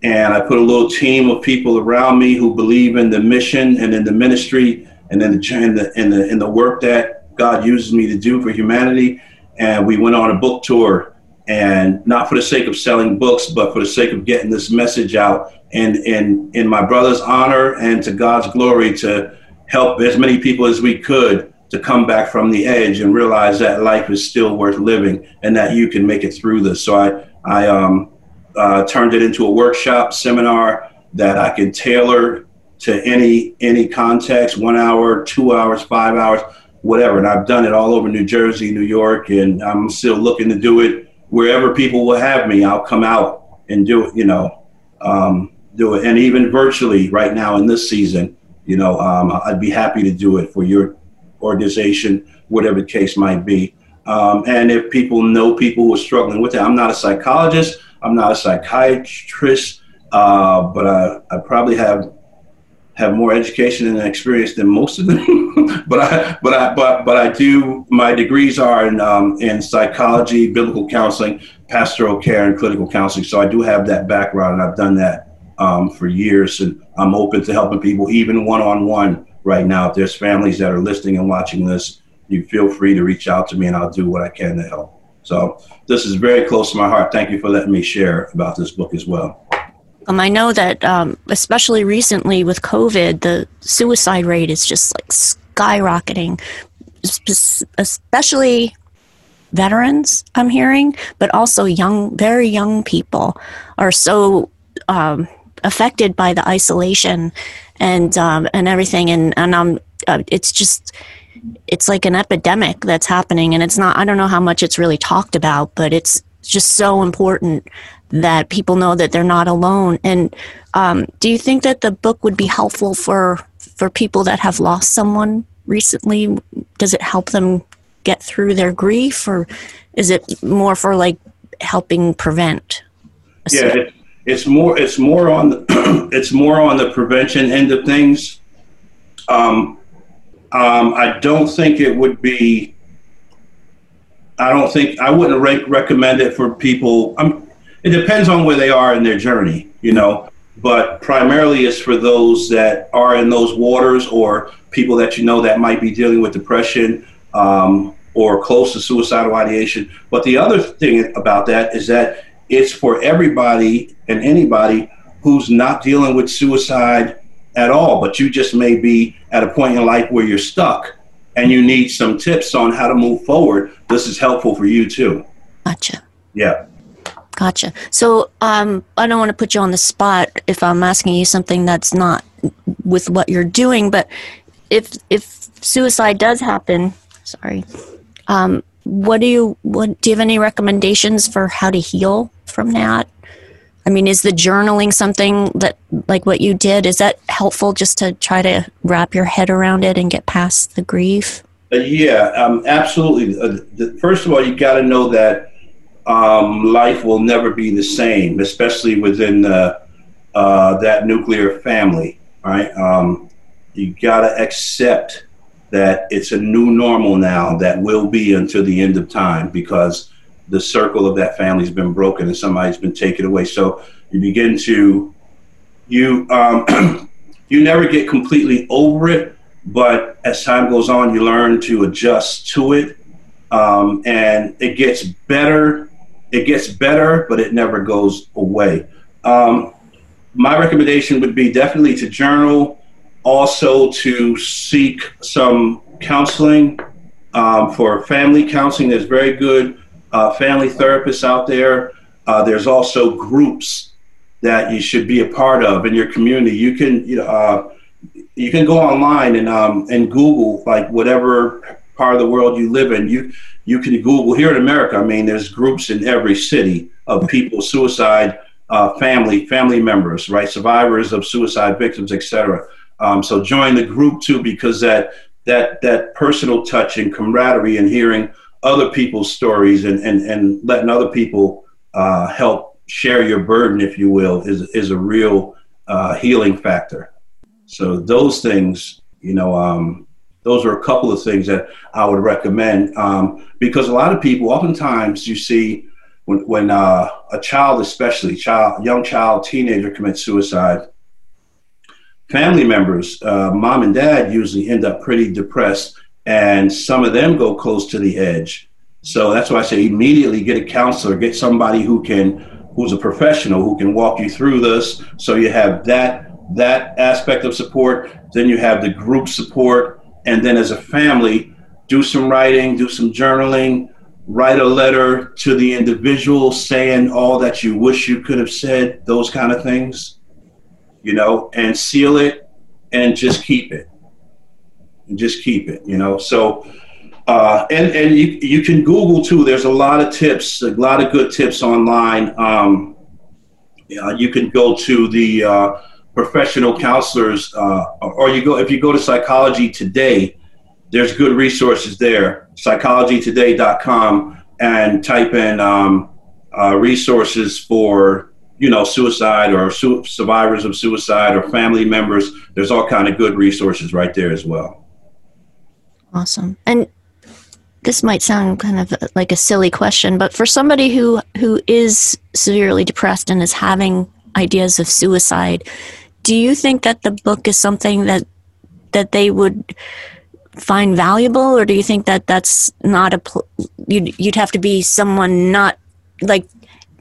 and 0.02 0.34
I 0.34 0.40
put 0.40 0.58
a 0.58 0.60
little 0.60 0.88
team 0.88 1.30
of 1.30 1.42
people 1.42 1.78
around 1.78 2.18
me 2.18 2.34
who 2.34 2.54
believe 2.54 2.96
in 2.96 3.10
the 3.10 3.20
mission 3.20 3.78
and 3.80 3.94
in 3.94 4.04
the 4.04 4.12
ministry 4.12 4.88
and 5.10 5.22
in 5.22 5.40
the, 5.40 5.54
in 5.54 5.74
the, 5.74 6.00
in 6.00 6.10
the, 6.10 6.28
in 6.28 6.38
the 6.38 6.48
work 6.48 6.80
that 6.80 7.34
God 7.36 7.64
uses 7.64 7.92
me 7.92 8.06
to 8.08 8.18
do 8.18 8.42
for 8.42 8.50
humanity. 8.50 9.20
And 9.58 9.86
we 9.86 9.96
went 9.96 10.16
on 10.16 10.30
a 10.30 10.34
book 10.34 10.62
tour 10.62 11.11
and 11.48 12.06
not 12.06 12.28
for 12.28 12.36
the 12.36 12.42
sake 12.42 12.66
of 12.66 12.76
selling 12.76 13.18
books, 13.18 13.46
but 13.46 13.72
for 13.72 13.80
the 13.80 13.86
sake 13.86 14.12
of 14.12 14.24
getting 14.24 14.50
this 14.50 14.70
message 14.70 15.16
out 15.16 15.52
and 15.72 15.96
in, 15.96 16.50
in 16.54 16.68
my 16.68 16.84
brother's 16.84 17.20
honor 17.20 17.74
and 17.76 18.02
to 18.02 18.12
God's 18.12 18.52
glory 18.52 18.96
to 18.98 19.36
help 19.66 20.00
as 20.00 20.18
many 20.18 20.38
people 20.38 20.66
as 20.66 20.80
we 20.80 20.98
could 20.98 21.52
to 21.70 21.78
come 21.78 22.06
back 22.06 22.30
from 22.30 22.50
the 22.50 22.66
edge 22.66 23.00
and 23.00 23.14
realize 23.14 23.58
that 23.58 23.82
life 23.82 24.10
is 24.10 24.28
still 24.28 24.56
worth 24.56 24.78
living 24.78 25.26
and 25.42 25.56
that 25.56 25.74
you 25.74 25.88
can 25.88 26.06
make 26.06 26.22
it 26.22 26.32
through 26.32 26.60
this. 26.60 26.84
So 26.84 26.96
I, 26.96 27.26
I 27.44 27.66
um, 27.66 28.12
uh, 28.54 28.84
turned 28.84 29.14
it 29.14 29.22
into 29.22 29.46
a 29.46 29.50
workshop 29.50 30.12
seminar 30.12 30.90
that 31.14 31.38
I 31.38 31.50
can 31.50 31.72
tailor 31.72 32.46
to 32.80 33.02
any 33.04 33.54
any 33.60 33.86
context, 33.86 34.58
one 34.58 34.76
hour, 34.76 35.24
two 35.24 35.56
hours, 35.56 35.82
five 35.82 36.16
hours, 36.16 36.40
whatever. 36.82 37.18
And 37.18 37.26
I've 37.26 37.46
done 37.46 37.64
it 37.64 37.72
all 37.72 37.94
over 37.94 38.08
New 38.08 38.24
Jersey, 38.24 38.72
New 38.72 38.80
York, 38.80 39.30
and 39.30 39.62
I'm 39.62 39.88
still 39.88 40.16
looking 40.16 40.48
to 40.48 40.58
do 40.58 40.80
it 40.80 41.11
wherever 41.32 41.74
people 41.74 42.04
will 42.04 42.18
have 42.18 42.46
me. 42.46 42.62
I'll 42.62 42.84
come 42.84 43.02
out 43.02 43.60
and 43.70 43.86
do 43.86 44.06
it, 44.06 44.14
you 44.14 44.26
know, 44.26 44.66
um, 45.00 45.52
do 45.76 45.94
it, 45.94 46.04
and 46.04 46.18
even 46.18 46.50
virtually 46.50 47.08
right 47.08 47.32
now 47.32 47.56
in 47.56 47.64
this 47.64 47.88
season, 47.88 48.36
you 48.66 48.76
know, 48.76 49.00
um, 49.00 49.32
I'd 49.46 49.58
be 49.58 49.70
happy 49.70 50.02
to 50.02 50.12
do 50.12 50.36
it 50.36 50.50
for 50.52 50.62
your 50.62 50.96
organization, 51.40 52.30
whatever 52.48 52.82
the 52.82 52.86
case 52.86 53.16
might 53.16 53.46
be. 53.46 53.74
Um, 54.04 54.44
and 54.46 54.70
if 54.70 54.90
people 54.90 55.22
know 55.22 55.54
people 55.54 55.84
who 55.84 55.94
are 55.94 56.04
struggling 56.08 56.42
with 56.42 56.54
it, 56.54 56.60
I'm 56.60 56.74
not 56.74 56.90
a 56.90 56.94
psychologist, 56.94 57.78
I'm 58.02 58.14
not 58.14 58.32
a 58.32 58.36
psychiatrist, 58.36 59.80
uh, 60.12 60.64
but 60.64 60.86
I, 60.86 61.20
I 61.30 61.38
probably 61.38 61.76
have 61.76 62.12
have 62.94 63.14
more 63.14 63.32
education 63.32 63.86
and 63.86 63.98
experience 63.98 64.54
than 64.54 64.68
most 64.68 64.98
of 64.98 65.06
them. 65.06 65.84
but 65.86 65.98
I 66.00 66.38
but 66.42 66.54
I 66.54 66.74
but 66.74 67.04
but 67.04 67.16
I 67.16 67.30
do. 67.32 67.86
My 67.90 68.14
degrees 68.14 68.58
are 68.58 68.86
in 68.86 69.00
um, 69.00 69.40
in 69.40 69.62
psychology, 69.62 70.52
biblical 70.52 70.88
counseling, 70.88 71.40
pastoral 71.68 72.18
care, 72.18 72.48
and 72.48 72.58
clinical 72.58 72.88
counseling. 72.88 73.24
So 73.24 73.40
I 73.40 73.46
do 73.46 73.62
have 73.62 73.86
that 73.86 74.08
background, 74.08 74.60
and 74.60 74.70
I've 74.70 74.76
done 74.76 74.94
that 74.96 75.38
um, 75.58 75.90
for 75.90 76.06
years. 76.06 76.60
And 76.60 76.82
I'm 76.98 77.14
open 77.14 77.44
to 77.44 77.52
helping 77.52 77.80
people, 77.80 78.10
even 78.10 78.44
one 78.44 78.60
on 78.60 78.86
one 78.86 79.26
right 79.44 79.66
now. 79.66 79.88
If 79.88 79.94
there's 79.94 80.14
families 80.14 80.58
that 80.58 80.70
are 80.70 80.80
listening 80.80 81.16
and 81.16 81.28
watching 81.28 81.64
this, 81.64 82.02
you 82.28 82.44
feel 82.44 82.68
free 82.68 82.94
to 82.94 83.02
reach 83.02 83.28
out 83.28 83.48
to 83.48 83.56
me 83.56 83.66
and 83.66 83.76
I'll 83.76 83.90
do 83.90 84.08
what 84.08 84.22
I 84.22 84.28
can 84.28 84.56
to 84.56 84.62
help. 84.62 85.00
So 85.22 85.62
this 85.86 86.04
is 86.04 86.16
very 86.16 86.48
close 86.48 86.72
to 86.72 86.78
my 86.78 86.88
heart. 86.88 87.12
Thank 87.12 87.30
you 87.30 87.38
for 87.38 87.48
letting 87.48 87.70
me 87.70 87.82
share 87.82 88.30
about 88.34 88.56
this 88.56 88.72
book 88.72 88.94
as 88.94 89.06
well. 89.06 89.46
Um, 90.08 90.20
I 90.20 90.28
know 90.28 90.52
that, 90.52 90.84
um, 90.84 91.16
especially 91.28 91.84
recently 91.84 92.44
with 92.44 92.62
COVID, 92.62 93.20
the 93.20 93.46
suicide 93.60 94.26
rate 94.26 94.50
is 94.50 94.66
just 94.66 94.94
like 94.94 95.08
skyrocketing, 95.08 96.40
especially 97.78 98.74
veterans, 99.52 100.24
I'm 100.34 100.48
hearing, 100.48 100.96
but 101.18 101.32
also 101.34 101.64
young, 101.64 102.16
very 102.16 102.48
young 102.48 102.82
people 102.82 103.36
are 103.78 103.92
so 103.92 104.50
um, 104.88 105.28
affected 105.64 106.16
by 106.16 106.34
the 106.34 106.46
isolation 106.48 107.32
and 107.78 108.16
um, 108.18 108.48
and 108.52 108.68
everything. 108.68 109.10
And 109.10 109.34
and 109.36 109.54
um 109.54 109.78
uh, 110.08 110.22
it's 110.28 110.52
just 110.52 110.92
it's 111.66 111.88
like 111.88 112.04
an 112.04 112.14
epidemic 112.14 112.80
that's 112.80 113.06
happening. 113.06 113.54
And 113.54 113.62
it's 113.62 113.78
not 113.78 113.96
I 113.96 114.04
don't 114.04 114.16
know 114.16 114.28
how 114.28 114.40
much 114.40 114.62
it's 114.62 114.78
really 114.78 114.98
talked 114.98 115.36
about 115.36 115.74
but 115.74 115.92
it's 115.92 116.22
just 116.42 116.72
so 116.72 117.02
important 117.02 117.68
that 118.12 118.48
people 118.48 118.76
know 118.76 118.94
that 118.94 119.12
they're 119.12 119.24
not 119.24 119.48
alone 119.48 119.98
and 120.04 120.34
um, 120.74 121.06
do 121.20 121.28
you 121.28 121.38
think 121.38 121.62
that 121.62 121.80
the 121.80 121.90
book 121.90 122.22
would 122.24 122.36
be 122.36 122.46
helpful 122.46 122.94
for 122.94 123.38
for 123.58 123.90
people 123.90 124.24
that 124.24 124.40
have 124.40 124.60
lost 124.60 124.92
someone 124.92 125.44
recently 125.66 126.38
does 126.78 126.94
it 126.94 127.02
help 127.02 127.30
them 127.30 127.62
get 128.04 128.22
through 128.22 128.54
their 128.54 128.72
grief 128.72 129.26
or 129.26 129.46
is 129.94 130.10
it 130.10 130.42
more 130.42 130.74
for 130.74 130.94
like 130.94 131.18
helping 131.60 132.12
prevent 132.12 132.82
yeah 133.50 133.74
it's 134.24 134.46
more 134.46 134.78
it's 134.78 134.98
more 134.98 135.30
on 135.30 135.50
the 135.50 136.08
it's 136.12 136.32
more 136.32 136.60
on 136.60 136.76
the 136.76 136.90
prevention 136.90 137.50
end 137.50 137.72
of 137.72 137.84
things. 137.84 138.40
Um, 139.28 139.78
um, 140.52 140.94
I 140.94 141.18
don't 141.20 141.48
think 141.48 141.80
it 141.80 141.96
would 141.96 142.20
be. 142.22 142.74
I 144.38 144.50
don't 144.50 144.72
think 144.72 145.00
I 145.00 145.10
wouldn't 145.10 145.40
re- 145.40 145.64
recommend 145.64 146.20
it 146.20 146.34
for 146.34 146.54
people. 146.54 147.14
Um, 147.18 147.41
it 147.82 147.90
depends 147.90 148.28
on 148.28 148.44
where 148.44 148.56
they 148.56 148.70
are 148.70 148.94
in 148.94 149.02
their 149.02 149.18
journey, 149.18 149.68
you 149.80 149.92
know. 149.92 150.28
But 150.58 151.00
primarily, 151.00 151.64
it's 151.64 151.78
for 151.78 151.96
those 151.96 152.48
that 152.50 152.90
are 152.92 153.16
in 153.16 153.30
those 153.30 153.54
waters 153.54 154.06
or 154.06 154.52
people 154.70 154.96
that 154.96 155.18
you 155.18 155.24
know 155.24 155.40
that 155.42 155.60
might 155.60 155.80
be 155.80 155.92
dealing 155.94 156.20
with 156.20 156.32
depression 156.32 157.06
um, 157.34 157.94
or 158.14 158.42
close 158.42 158.72
to 158.74 158.80
suicidal 158.80 159.34
ideation. 159.34 159.90
But 160.10 160.22
the 160.24 160.36
other 160.36 160.60
thing 160.60 161.12
about 161.16 161.46
that 161.46 161.74
is 161.74 161.86
that 161.86 162.24
it's 162.48 162.72
for 162.72 163.02
everybody 163.02 163.96
and 164.08 164.20
anybody 164.20 164.90
who's 165.22 165.48
not 165.48 165.82
dealing 165.82 166.14
with 166.14 166.30
suicide 166.30 167.18
at 167.56 167.70
all, 167.70 168.00
but 168.00 168.18
you 168.18 168.30
just 168.30 168.54
may 168.54 168.76
be 168.76 169.16
at 169.30 169.42
a 169.42 169.48
point 169.48 169.76
in 169.76 169.86
life 169.86 170.10
where 170.10 170.24
you're 170.24 170.38
stuck 170.38 170.96
and 171.36 171.50
you 171.50 171.62
need 171.62 171.88
some 171.88 172.18
tips 172.18 172.54
on 172.54 172.72
how 172.72 172.88
to 172.88 172.94
move 172.94 173.24
forward. 173.24 173.72
This 173.88 174.06
is 174.06 174.18
helpful 174.18 174.54
for 174.54 174.66
you 174.66 174.88
too. 174.88 175.24
Gotcha. 175.64 176.02
Yeah. 176.34 176.66
Gotcha. 177.36 177.72
So 177.90 178.30
um, 178.40 178.84
I 178.96 179.06
don't 179.06 179.18
want 179.18 179.30
to 179.30 179.34
put 179.34 179.54
you 179.54 179.60
on 179.60 179.70
the 179.70 179.76
spot 179.76 180.28
if 180.46 180.62
I'm 180.62 180.82
asking 180.82 181.14
you 181.14 181.24
something 181.24 181.64
that's 181.64 181.94
not 181.94 182.24
with 182.84 183.08
what 183.08 183.28
you're 183.28 183.44
doing, 183.44 183.90
but 183.90 184.08
if 184.70 184.92
if 185.10 185.22
suicide 185.62 186.18
does 186.18 186.40
happen, 186.40 186.92
sorry, 187.24 187.64
um, 188.28 188.62
what 188.84 189.20
do 189.20 189.26
you 189.26 189.56
what 189.62 190.00
do 190.00 190.10
you 190.10 190.16
have 190.16 190.20
any 190.20 190.38
recommendations 190.38 191.26
for 191.26 191.48
how 191.48 191.70
to 191.70 191.80
heal 191.80 192.30
from 192.46 192.72
that? 192.72 193.08
I 193.84 193.90
mean, 193.90 194.06
is 194.06 194.22
the 194.22 194.30
journaling 194.30 194.92
something 194.92 195.50
that 195.54 195.78
like 196.08 196.26
what 196.26 196.40
you 196.40 196.54
did? 196.54 196.86
Is 196.86 196.98
that 196.98 197.18
helpful 197.28 197.72
just 197.72 197.98
to 197.98 198.12
try 198.12 198.42
to 198.42 198.66
wrap 198.84 199.14
your 199.14 199.24
head 199.24 199.50
around 199.50 199.84
it 199.84 199.98
and 199.98 200.10
get 200.10 200.26
past 200.26 200.76
the 200.76 200.82
grief? 200.82 201.42
Uh, 201.72 201.78
yeah, 201.78 202.28
um, 202.32 202.62
absolutely. 202.66 203.40
Uh, 203.40 203.58
the, 203.74 203.96
first 204.00 204.26
of 204.26 204.32
all, 204.32 204.44
you 204.44 204.54
got 204.54 204.74
to 204.74 204.82
know 204.82 205.08
that 205.08 205.51
um, 206.06 206.64
life 206.64 207.04
will 207.04 207.18
never 207.18 207.50
be 207.50 207.74
the 207.74 207.82
same, 207.82 208.40
especially 208.40 209.00
within 209.00 209.44
uh, 209.44 210.78
that 210.78 211.06
nuclear 211.06 211.60
family. 211.60 212.18
Right? 212.44 212.70
Um, 212.76 213.30
you 213.74 213.94
gotta 214.00 214.38
accept 214.40 215.24
that 215.70 216.06
it's 216.10 216.32
a 216.32 216.36
new 216.36 216.70
normal 216.70 217.16
now 217.16 217.56
that 217.56 217.80
will 217.80 218.06
be 218.06 218.34
until 218.34 218.62
the 218.62 218.80
end 218.80 218.96
of 218.96 219.08
time 219.08 219.48
because 219.48 220.10
the 220.48 220.60
circle 220.60 221.06
of 221.06 221.16
that 221.16 221.36
family's 221.36 221.70
been 221.70 221.92
broken 221.94 222.26
and 222.26 222.36
somebody's 222.36 222.76
been 222.76 222.92
taken 222.92 223.24
away. 223.24 223.44
So 223.44 223.82
you 224.10 224.20
begin 224.20 224.58
to 224.58 225.14
you 225.88 226.26
um, 226.30 227.08
you 227.48 227.62
never 227.62 227.86
get 227.86 228.08
completely 228.08 228.66
over 228.68 229.08
it, 229.08 229.36
but 229.66 230.18
as 230.24 230.44
time 230.44 230.68
goes 230.70 230.88
on, 230.88 231.14
you 231.14 231.24
learn 231.24 231.60
to 231.62 231.84
adjust 231.84 232.48
to 232.50 232.72
it, 232.74 232.98
um, 233.50 234.02
and 234.04 234.56
it 234.60 234.76
gets 234.76 235.04
better 235.04 235.88
it 236.32 236.46
gets 236.46 236.68
better, 236.68 237.26
but 237.28 237.38
it 237.38 237.52
never 237.52 237.80
goes 237.80 238.28
away. 238.34 238.86
Um, 239.22 239.74
my 240.34 240.58
recommendation 240.58 241.20
would 241.20 241.34
be 241.34 241.52
definitely 241.52 241.94
to 241.96 242.08
journal, 242.08 242.82
also 243.22 243.92
to 243.92 244.36
seek 244.38 245.12
some 245.20 245.82
counseling 246.00 246.80
um, 247.34 247.72
for 247.72 248.04
family 248.06 248.50
counseling. 248.50 248.88
There's 248.88 249.04
very 249.04 249.34
good 249.36 249.80
uh, 250.12 250.32
family 250.34 250.68
therapists 250.68 251.22
out 251.22 251.46
there. 251.46 251.92
Uh, 252.26 252.42
there's 252.42 252.66
also 252.66 253.14
groups 253.14 253.92
that 254.40 254.72
you 254.72 254.80
should 254.80 255.06
be 255.06 255.20
a 255.20 255.28
part 255.28 255.64
of 255.64 255.86
in 255.86 255.94
your 255.94 256.10
community. 256.12 256.56
You 256.56 256.76
can, 256.76 257.06
you 257.06 257.16
know, 257.16 257.26
uh, 257.26 257.74
you 258.34 258.50
can 258.50 258.64
go 258.64 258.78
online 258.78 259.36
and 259.36 259.48
um, 259.48 259.86
and 259.90 260.10
Google 260.10 260.62
like 260.66 260.88
whatever 260.88 261.78
part 261.96 262.14
of 262.14 262.20
the 262.20 262.26
world 262.26 262.58
you 262.58 262.72
live 262.72 262.92
in. 262.92 263.08
You 263.08 263.32
you 263.64 263.80
can 263.80 263.94
Google 264.02 264.34
here 264.34 264.50
in 264.50 264.56
America. 264.56 264.96
I 264.96 265.04
mean, 265.04 265.26
there's 265.26 265.48
groups 265.48 265.90
in 265.90 266.06
every 266.06 266.34
city 266.34 266.90
of 267.06 267.28
people 267.28 267.60
suicide, 267.60 268.38
uh, 268.70 268.98
family 268.98 269.46
family 269.46 269.80
members, 269.80 270.28
right, 270.28 270.48
survivors 270.48 271.12
of 271.12 271.26
suicide 271.26 271.78
victims, 271.78 272.12
etc. 272.12 272.66
Um, 273.00 273.22
so 273.22 273.42
join 273.42 273.74
the 273.74 273.84
group 273.84 274.20
too, 274.20 274.42
because 274.42 274.80
that 274.80 275.12
that 275.44 275.80
that 275.82 276.14
personal 276.14 276.64
touch 276.64 276.98
and 276.98 277.14
camaraderie 277.14 277.76
and 277.76 277.88
hearing 277.88 278.32
other 278.62 278.90
people's 278.90 279.32
stories 279.32 279.84
and 279.84 280.00
and, 280.00 280.22
and 280.30 280.60
letting 280.64 280.88
other 280.88 281.08
people 281.08 281.64
uh, 281.94 282.26
help 282.28 282.80
share 282.86 283.26
your 283.26 283.40
burden, 283.40 283.80
if 283.80 283.98
you 283.98 284.10
will, 284.10 284.42
is 284.42 284.62
is 284.70 284.90
a 284.90 284.98
real 284.98 285.54
uh, 285.86 286.14
healing 286.14 286.56
factor. 286.56 287.12
So 287.66 287.96
those 287.96 288.40
things, 288.42 289.00
you 289.20 289.34
know, 289.34 289.54
um, 289.54 290.06
those 290.42 290.64
are 290.64 290.78
a 290.78 290.82
couple 290.82 291.12
of 291.12 291.22
things 291.22 291.46
that 291.46 291.68
I 291.94 292.04
would 292.04 292.20
recommend 292.20 292.96
um, 292.96 293.48
because 293.58 293.88
a 293.88 293.92
lot 293.92 294.14
of 294.14 294.22
people, 294.22 294.50
oftentimes, 294.50 295.26
you 295.26 295.36
see 295.36 295.88
when 296.24 296.46
when 296.46 296.70
uh, 296.70 297.08
a 297.32 297.40
child, 297.40 297.80
especially 297.80 298.34
child, 298.36 298.84
young 298.84 299.04
child, 299.04 299.44
teenager 299.44 299.90
commits 299.90 300.22
suicide, 300.22 300.88
family 302.28 302.64
members, 302.64 303.22
uh, 303.22 303.52
mom 303.52 303.82
and 303.82 303.94
dad, 303.94 304.32
usually 304.32 304.68
end 304.68 304.84
up 304.84 305.00
pretty 305.00 305.32
depressed, 305.32 305.96
and 306.26 306.72
some 306.72 307.04
of 307.04 307.12
them 307.12 307.36
go 307.36 307.54
close 307.54 307.86
to 307.88 307.98
the 307.98 308.18
edge. 308.18 308.68
So 309.02 309.32
that's 309.32 309.50
why 309.50 309.58
I 309.58 309.62
say 309.62 309.86
immediately 309.86 310.42
get 310.42 310.56
a 310.56 310.64
counselor, 310.64 311.16
get 311.16 311.34
somebody 311.34 311.82
who 311.82 312.02
can, 312.02 312.38
who's 312.76 312.92
a 312.92 312.96
professional, 312.96 313.62
who 313.62 313.76
can 313.76 313.94
walk 313.94 314.20
you 314.20 314.30
through 314.30 314.60
this. 314.60 315.02
So 315.18 315.34
you 315.34 315.50
have 315.50 315.84
that 315.84 316.28
that 316.54 316.98
aspect 316.98 317.44
of 317.44 317.54
support. 317.54 318.10
Then 318.32 318.48
you 318.48 318.58
have 318.58 318.82
the 318.82 318.90
group 318.90 319.28
support 319.28 320.01
and 320.26 320.44
then 320.44 320.56
as 320.56 320.70
a 320.70 320.80
family, 320.80 321.54
do 321.88 322.02
some 322.02 322.28
writing, 322.28 322.76
do 322.76 322.88
some 322.88 323.12
journaling, 323.12 323.88
write 324.26 324.60
a 324.60 324.64
letter 324.64 325.30
to 325.30 325.56
the 325.56 325.74
individual 325.74 326.52
saying 326.52 327.10
all 327.10 327.38
that 327.38 327.62
you 327.62 327.76
wish 327.76 328.08
you 328.08 328.20
could 328.20 328.38
have 328.38 328.50
said, 328.50 329.04
those 329.04 329.30
kind 329.30 329.52
of 329.52 329.62
things, 329.62 330.20
you 331.02 331.12
know, 331.12 331.50
and 331.54 331.76
seal 331.76 332.16
it 332.16 332.48
and 332.92 333.16
just 333.16 333.42
keep 333.44 333.72
it. 333.72 333.88
And 335.08 335.18
just 335.18 335.42
keep 335.42 335.68
it, 335.68 335.82
you 335.84 335.98
know. 335.98 336.16
So, 336.16 336.66
uh, 337.26 337.66
and 337.70 337.94
and 337.94 338.16
you, 338.16 338.38
you 338.40 338.62
can 338.62 338.84
Google 338.84 339.22
too. 339.24 339.44
There's 339.44 339.64
a 339.64 339.70
lot 339.70 340.00
of 340.00 340.12
tips, 340.12 340.62
a 340.62 340.70
lot 340.70 341.04
of 341.04 341.12
good 341.12 341.32
tips 341.32 341.62
online. 341.62 342.32
Um, 342.38 342.96
yeah, 343.88 344.12
you 344.12 344.30
can 344.30 344.48
go 344.50 344.76
to 344.76 345.08
the 345.08 345.44
uh, 345.44 345.82
professional 346.14 346.78
counselors, 346.78 347.54
uh, 347.54 347.84
or 348.00 348.30
you 348.30 348.44
go 348.44 348.58
if 348.58 348.70
you 348.70 348.80
go 348.80 348.92
to 348.92 348.98
Psychology 348.98 349.70
Today, 349.70 350.36
there's 350.90 351.16
good 351.16 351.36
resources 351.36 351.98
there. 351.98 352.48
Psychologytoday.com 352.54 354.42
and 354.60 355.02
type 355.02 355.34
in 355.34 355.58
um, 355.58 356.10
uh, 356.56 356.76
resources 356.76 357.58
for 357.58 358.32
you 358.58 358.70
know 358.70 358.84
suicide 358.84 359.52
or 359.52 359.70
su- 359.70 360.04
survivors 360.04 360.64
of 360.64 360.76
suicide 360.76 361.34
or 361.34 361.48
family 361.50 361.84
members. 361.84 362.30
There's 362.54 362.70
all 362.70 362.86
kind 362.86 363.08
of 363.08 363.16
good 363.16 363.36
resources 363.36 363.92
right 363.92 364.12
there 364.14 364.32
as 364.32 364.44
well. 364.44 364.86
Awesome. 366.14 366.58
And 366.66 366.86
this 367.84 368.02
might 368.02 368.22
sound 368.22 368.60
kind 368.60 368.78
of 368.78 368.94
like 369.14 369.32
a 369.32 369.36
silly 369.36 369.70
question, 369.70 370.18
but 370.18 370.32
for 370.32 370.46
somebody 370.46 370.94
who 370.94 371.20
who 371.38 371.60
is 371.66 372.18
severely 372.34 372.84
depressed 372.84 373.30
and 373.30 373.42
is 373.42 373.52
having 373.52 374.12
ideas 374.36 374.78
of 374.78 374.86
suicide, 374.86 375.68
do 376.22 376.34
you 376.34 376.54
think 376.54 376.82
that 376.82 377.02
the 377.02 377.10
book 377.10 377.48
is 377.48 377.56
something 377.56 378.04
that 378.04 378.24
that 378.92 379.12
they 379.12 379.30
would 379.30 379.74
find 380.56 380.96
valuable 380.96 381.58
or 381.58 381.64
do 381.64 381.72
you 381.72 381.82
think 381.82 382.06
that 382.06 382.26
that's 382.26 382.72
not 382.84 383.14
a 383.14 383.18
pl- 383.18 383.48
you'd, 383.86 384.18
you'd 384.20 384.34
have 384.34 384.52
to 384.52 384.58
be 384.58 384.82
someone 384.82 385.50
not 385.50 385.78
like 386.20 386.46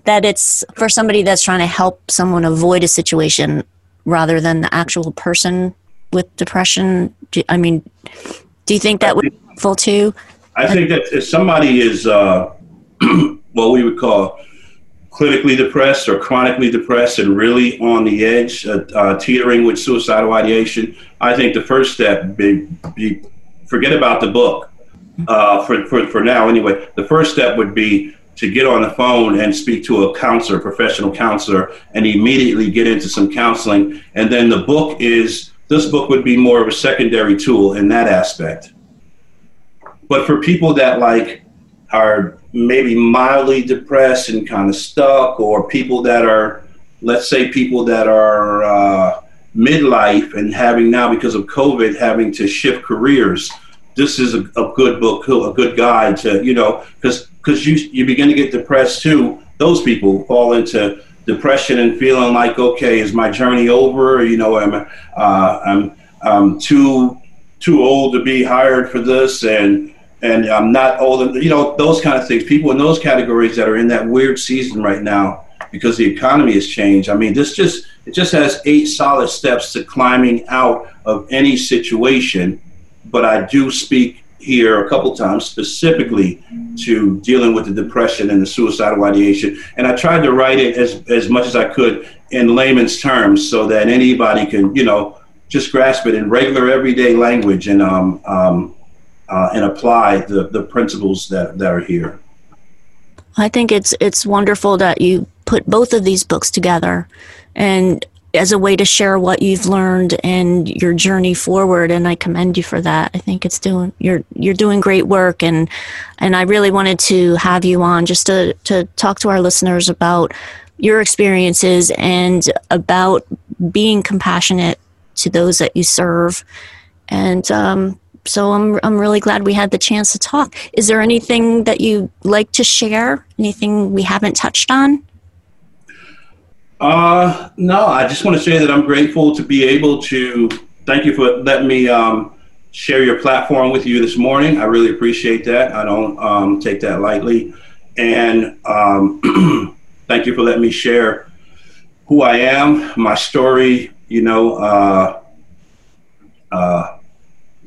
that 0.06 0.24
it's 0.24 0.64
for 0.76 0.88
somebody 0.88 1.22
that's 1.22 1.44
trying 1.44 1.60
to 1.60 1.66
help 1.66 2.10
someone 2.10 2.46
avoid 2.46 2.84
a 2.84 2.88
situation 2.88 3.64
rather 4.06 4.40
than 4.40 4.62
the 4.62 4.74
actual 4.74 5.12
person 5.12 5.76
with 6.14 6.34
depression? 6.38 7.14
Do, 7.32 7.44
i 7.50 7.58
mean 7.58 7.84
do 8.66 8.74
you 8.74 8.80
think 8.80 9.02
that 9.02 9.16
would 9.16 9.32
be 9.32 9.38
helpful 9.48 9.76
too? 9.76 10.14
I 10.56 10.68
think 10.74 10.90
that 10.90 11.02
if 11.12 11.26
somebody 11.26 11.82
is 11.82 12.08
uh, 12.08 12.54
what 13.52 13.72
we 13.72 13.84
would 13.84 14.00
call 14.00 14.40
clinically 15.12 15.58
depressed 15.58 16.08
or 16.08 16.18
chronically 16.18 16.72
depressed 16.72 17.20
and 17.20 17.36
really 17.36 17.78
on 17.80 18.04
the 18.06 18.26
edge, 18.26 18.66
uh, 18.66 18.86
uh, 18.96 19.20
teetering 19.20 19.66
with 19.66 19.78
suicidal 19.78 20.34
ideation, 20.34 20.96
I 21.20 21.36
think 21.36 21.54
the 21.54 21.62
first 21.62 21.94
step 21.94 22.36
be, 22.38 22.68
be 22.96 23.22
forget 23.68 23.94
about 23.94 24.22
the 24.22 24.32
book 24.32 24.72
uh, 25.28 25.66
for, 25.66 25.86
for, 25.86 26.08
for 26.08 26.24
now 26.24 26.48
anyway. 26.48 26.88
The 26.96 27.06
first 27.06 27.34
step 27.34 27.58
would 27.58 27.76
be 27.76 28.16
to 28.38 28.50
get 28.50 28.66
on 28.66 28.82
the 28.82 28.92
phone 28.92 29.40
and 29.40 29.54
speak 29.56 29.84
to 29.86 30.06
a 30.06 30.18
counselor, 30.18 30.60
professional 30.60 31.14
counselor, 31.14 31.74
and 31.94 32.08
immediately 32.08 32.72
get 32.72 32.88
into 32.88 33.10
some 33.10 33.32
counseling. 33.32 34.02
And 34.16 34.32
then 34.32 34.50
the 34.50 34.64
book 34.64 35.00
is 35.02 35.52
this 35.68 35.88
book 35.88 36.10
would 36.10 36.24
be 36.24 36.38
more 36.38 36.62
of 36.62 36.68
a 36.68 36.72
secondary 36.72 37.38
tool 37.38 37.76
in 37.76 37.88
that 37.90 38.08
aspect. 38.08 38.74
But 40.08 40.26
for 40.26 40.42
people 40.42 40.74
that 40.76 41.00
like 41.00 41.44
are 41.94 42.38
maybe 42.54 42.96
mildly 42.96 43.64
depressed 43.64 44.30
and 44.30 44.48
kind 44.48 44.70
of 44.70 44.76
stuck, 44.76 45.40
or 45.40 45.68
people 45.68 46.02
that 46.04 46.26
are, 46.26 46.64
let's 47.02 47.30
say, 47.30 47.50
people 47.50 47.84
that 47.86 48.08
are 48.08 48.64
uh, 48.64 49.22
midlife 49.56 50.34
and 50.34 50.54
having 50.54 50.90
now 50.90 51.14
because 51.14 51.36
of 51.36 51.46
COVID 51.46 51.98
having 51.98 52.32
to 52.34 52.48
shift 52.48 52.84
careers. 52.84 53.52
This 53.96 54.20
is 54.20 54.34
a, 54.34 54.42
a 54.56 54.74
good 54.76 55.02
book, 55.02 55.28
a 55.28 55.54
good 55.54 55.76
guide 55.76 56.18
to 56.18 56.44
you 56.44 56.54
know, 56.54 56.86
because 56.96 57.28
because 57.28 57.66
you 57.66 57.76
you 57.92 58.06
begin 58.06 58.28
to 58.30 58.34
get 58.34 58.52
depressed 58.52 59.02
too. 59.02 59.42
Those 59.58 59.82
people 59.84 60.24
fall 60.26 60.54
into 60.54 61.04
depression 61.26 61.80
and 61.80 62.00
feeling 62.00 62.34
like, 62.34 62.58
okay, 62.58 63.00
is 63.00 63.14
my 63.14 63.30
journey 63.30 63.70
over? 63.70 64.26
You 64.26 64.38
know, 64.38 64.58
I'm 64.58 64.74
uh, 65.16 65.60
I'm 65.66 65.96
I'm 66.22 66.60
too 66.60 67.20
too 67.60 67.84
old 67.84 68.14
to 68.14 68.24
be 68.24 68.44
hired 68.44 68.90
for 68.90 69.00
this 69.00 69.44
and 69.44 69.94
and 70.22 70.46
I'm 70.48 70.72
not 70.72 71.00
old. 71.00 71.36
You 71.36 71.50
know, 71.50 71.76
those 71.78 72.02
kind 72.02 72.18
of 72.18 72.28
things. 72.28 72.44
People 72.44 72.72
in 72.72 72.78
those 72.78 73.00
categories 73.00 73.56
that 73.56 73.68
are 73.68 73.78
in 73.78 73.88
that 73.90 74.08
weird 74.08 74.40
season 74.40 74.82
right 74.82 75.02
now 75.02 75.46
because 75.72 75.98
the 75.98 76.06
economy 76.06 76.54
has 76.54 76.68
changed. 76.68 77.10
I 77.10 77.16
mean, 77.16 77.34
this 77.34 77.56
just 77.56 77.88
it 78.06 78.14
just 78.14 78.32
has 78.32 78.62
eight 78.66 78.86
solid 78.86 79.30
steps 79.30 79.74
to 79.74 79.84
climbing 79.84 80.48
out 80.48 80.92
of 81.06 81.28
any 81.32 81.58
situation. 81.58 82.62
But 83.06 83.26
I 83.26 83.46
do 83.46 83.72
speak 83.72 84.24
here 84.40 84.86
a 84.86 84.90
couple 84.90 85.16
times 85.16 85.46
specifically 85.46 86.44
to 86.80 87.20
dealing 87.22 87.54
with 87.54 87.66
the 87.66 87.84
depression 87.84 88.32
and 88.32 88.42
the 88.42 88.46
suicidal 88.46 89.04
ideation. 89.04 89.62
And 89.78 89.86
I 89.86 89.96
tried 89.96 90.22
to 90.22 90.32
write 90.32 90.60
it 90.60 90.78
as, 90.78 91.04
as 91.10 91.30
much 91.30 91.46
as 91.46 91.56
I 91.56 91.72
could 91.72 92.10
in 92.32 92.56
layman's 92.56 93.00
terms 93.00 93.50
so 93.50 93.68
that 93.68 93.88
anybody 93.88 94.46
can, 94.46 94.76
you 94.76 94.84
know, 94.84 95.20
just 95.48 95.72
grasp 95.72 96.08
it 96.08 96.16
in 96.16 96.30
regular 96.30 96.72
everyday 96.72 97.16
language 97.16 97.68
and 97.68 97.82
um, 97.82 98.22
um, 98.26 98.76
uh, 99.32 99.50
and 99.54 99.64
apply 99.64 100.18
the, 100.18 100.48
the 100.50 100.62
principles 100.62 101.30
that, 101.30 101.58
that 101.58 101.72
are 101.72 101.80
here. 101.80 102.20
I 103.38 103.48
think 103.48 103.72
it's 103.72 103.94
it's 104.02 104.26
wonderful 104.26 104.78
that 104.78 105.00
you 105.00 105.26
put 105.46 105.66
both 105.66 105.94
of 105.94 106.04
these 106.04 106.24
books 106.24 106.52
together 106.52 107.08
and 107.56 108.06
as 108.34 108.52
a 108.52 108.60
way 108.60 108.76
to 108.76 108.86
share 108.86 109.20
what 109.20 109.42
you've 109.42 109.66
learned 109.66 110.18
and 110.24 110.70
your 110.70 110.94
journey 110.94 111.34
forward 111.34 111.92
and 111.92 112.08
I 112.08 112.16
commend 112.16 112.58
you 112.58 112.64
for 112.64 112.82
that. 112.82 113.12
I 113.14 113.20
think 113.20 113.46
it's 113.46 113.58
doing 113.58 113.94
you're 114.00 114.24
you're 114.36 114.54
doing 114.54 114.82
great 114.82 115.08
work 115.08 115.44
and 115.44 115.70
and 116.20 116.36
I 116.36 116.42
really 116.42 116.72
wanted 116.72 117.00
to 117.00 117.36
have 117.36 117.64
you 117.64 117.82
on 117.84 118.06
just 118.06 118.26
to 118.28 118.54
to 118.66 118.84
talk 118.98 119.20
to 119.22 119.30
our 119.30 119.40
listeners 119.40 119.88
about 119.88 120.34
your 120.78 121.00
experiences 121.00 121.90
and 121.98 122.52
about 122.70 123.26
being 123.72 124.04
compassionate 124.04 124.78
to 125.16 125.30
those 125.30 125.60
that 125.60 125.76
you 125.76 125.84
serve. 125.84 126.44
And 127.08 127.50
um, 127.52 128.00
so 128.26 128.52
I'm 128.52 128.80
I'm 128.84 128.98
really 128.98 129.20
glad 129.20 129.46
we 129.46 129.54
had 129.54 129.72
the 129.72 129.78
chance 129.78 130.12
to 130.14 130.20
talk. 130.20 130.56
Is 130.74 130.88
there 130.88 131.02
anything 131.02 131.64
that 131.66 131.82
you 131.82 132.12
like 132.24 132.52
to 132.54 132.64
share? 132.64 133.26
Anything 133.40 133.94
we 133.94 134.04
haven't 134.04 134.36
touched 134.36 134.72
on? 134.72 135.04
Uh, 136.80 137.50
no, 137.58 137.86
I 137.86 138.08
just 138.08 138.26
want 138.26 138.36
to 138.38 138.44
say 138.44 138.58
that 138.58 138.72
I'm 138.72 138.86
grateful 138.86 139.36
to 139.36 139.44
be 139.44 139.64
able 139.64 140.02
to. 140.04 140.50
Thank 140.86 141.06
you 141.06 141.14
for 141.14 141.38
letting 141.38 141.68
me 141.68 141.88
um, 141.88 142.34
share 142.72 143.04
your 143.04 143.20
platform 143.20 143.72
with 143.72 143.86
you 143.86 144.02
this 144.02 144.18
morning. 144.18 144.58
I 144.58 144.64
really 144.64 144.90
appreciate 144.90 145.46
that. 145.46 145.74
I 145.74 145.86
don't 145.86 146.18
um, 146.20 146.60
take 146.60 146.80
that 146.82 147.00
lightly, 147.02 147.54
and 147.98 148.58
um, 148.66 149.78
thank 150.08 150.26
you 150.26 150.34
for 150.34 150.42
letting 150.42 150.62
me 150.62 150.72
share 150.72 151.32
who 152.08 152.24
I 152.24 152.38
am, 152.38 152.92
my 152.98 153.16
story. 153.16 153.92
You 154.08 154.24
know, 154.24 154.56
uh, 154.56 155.22
uh, 156.52 156.98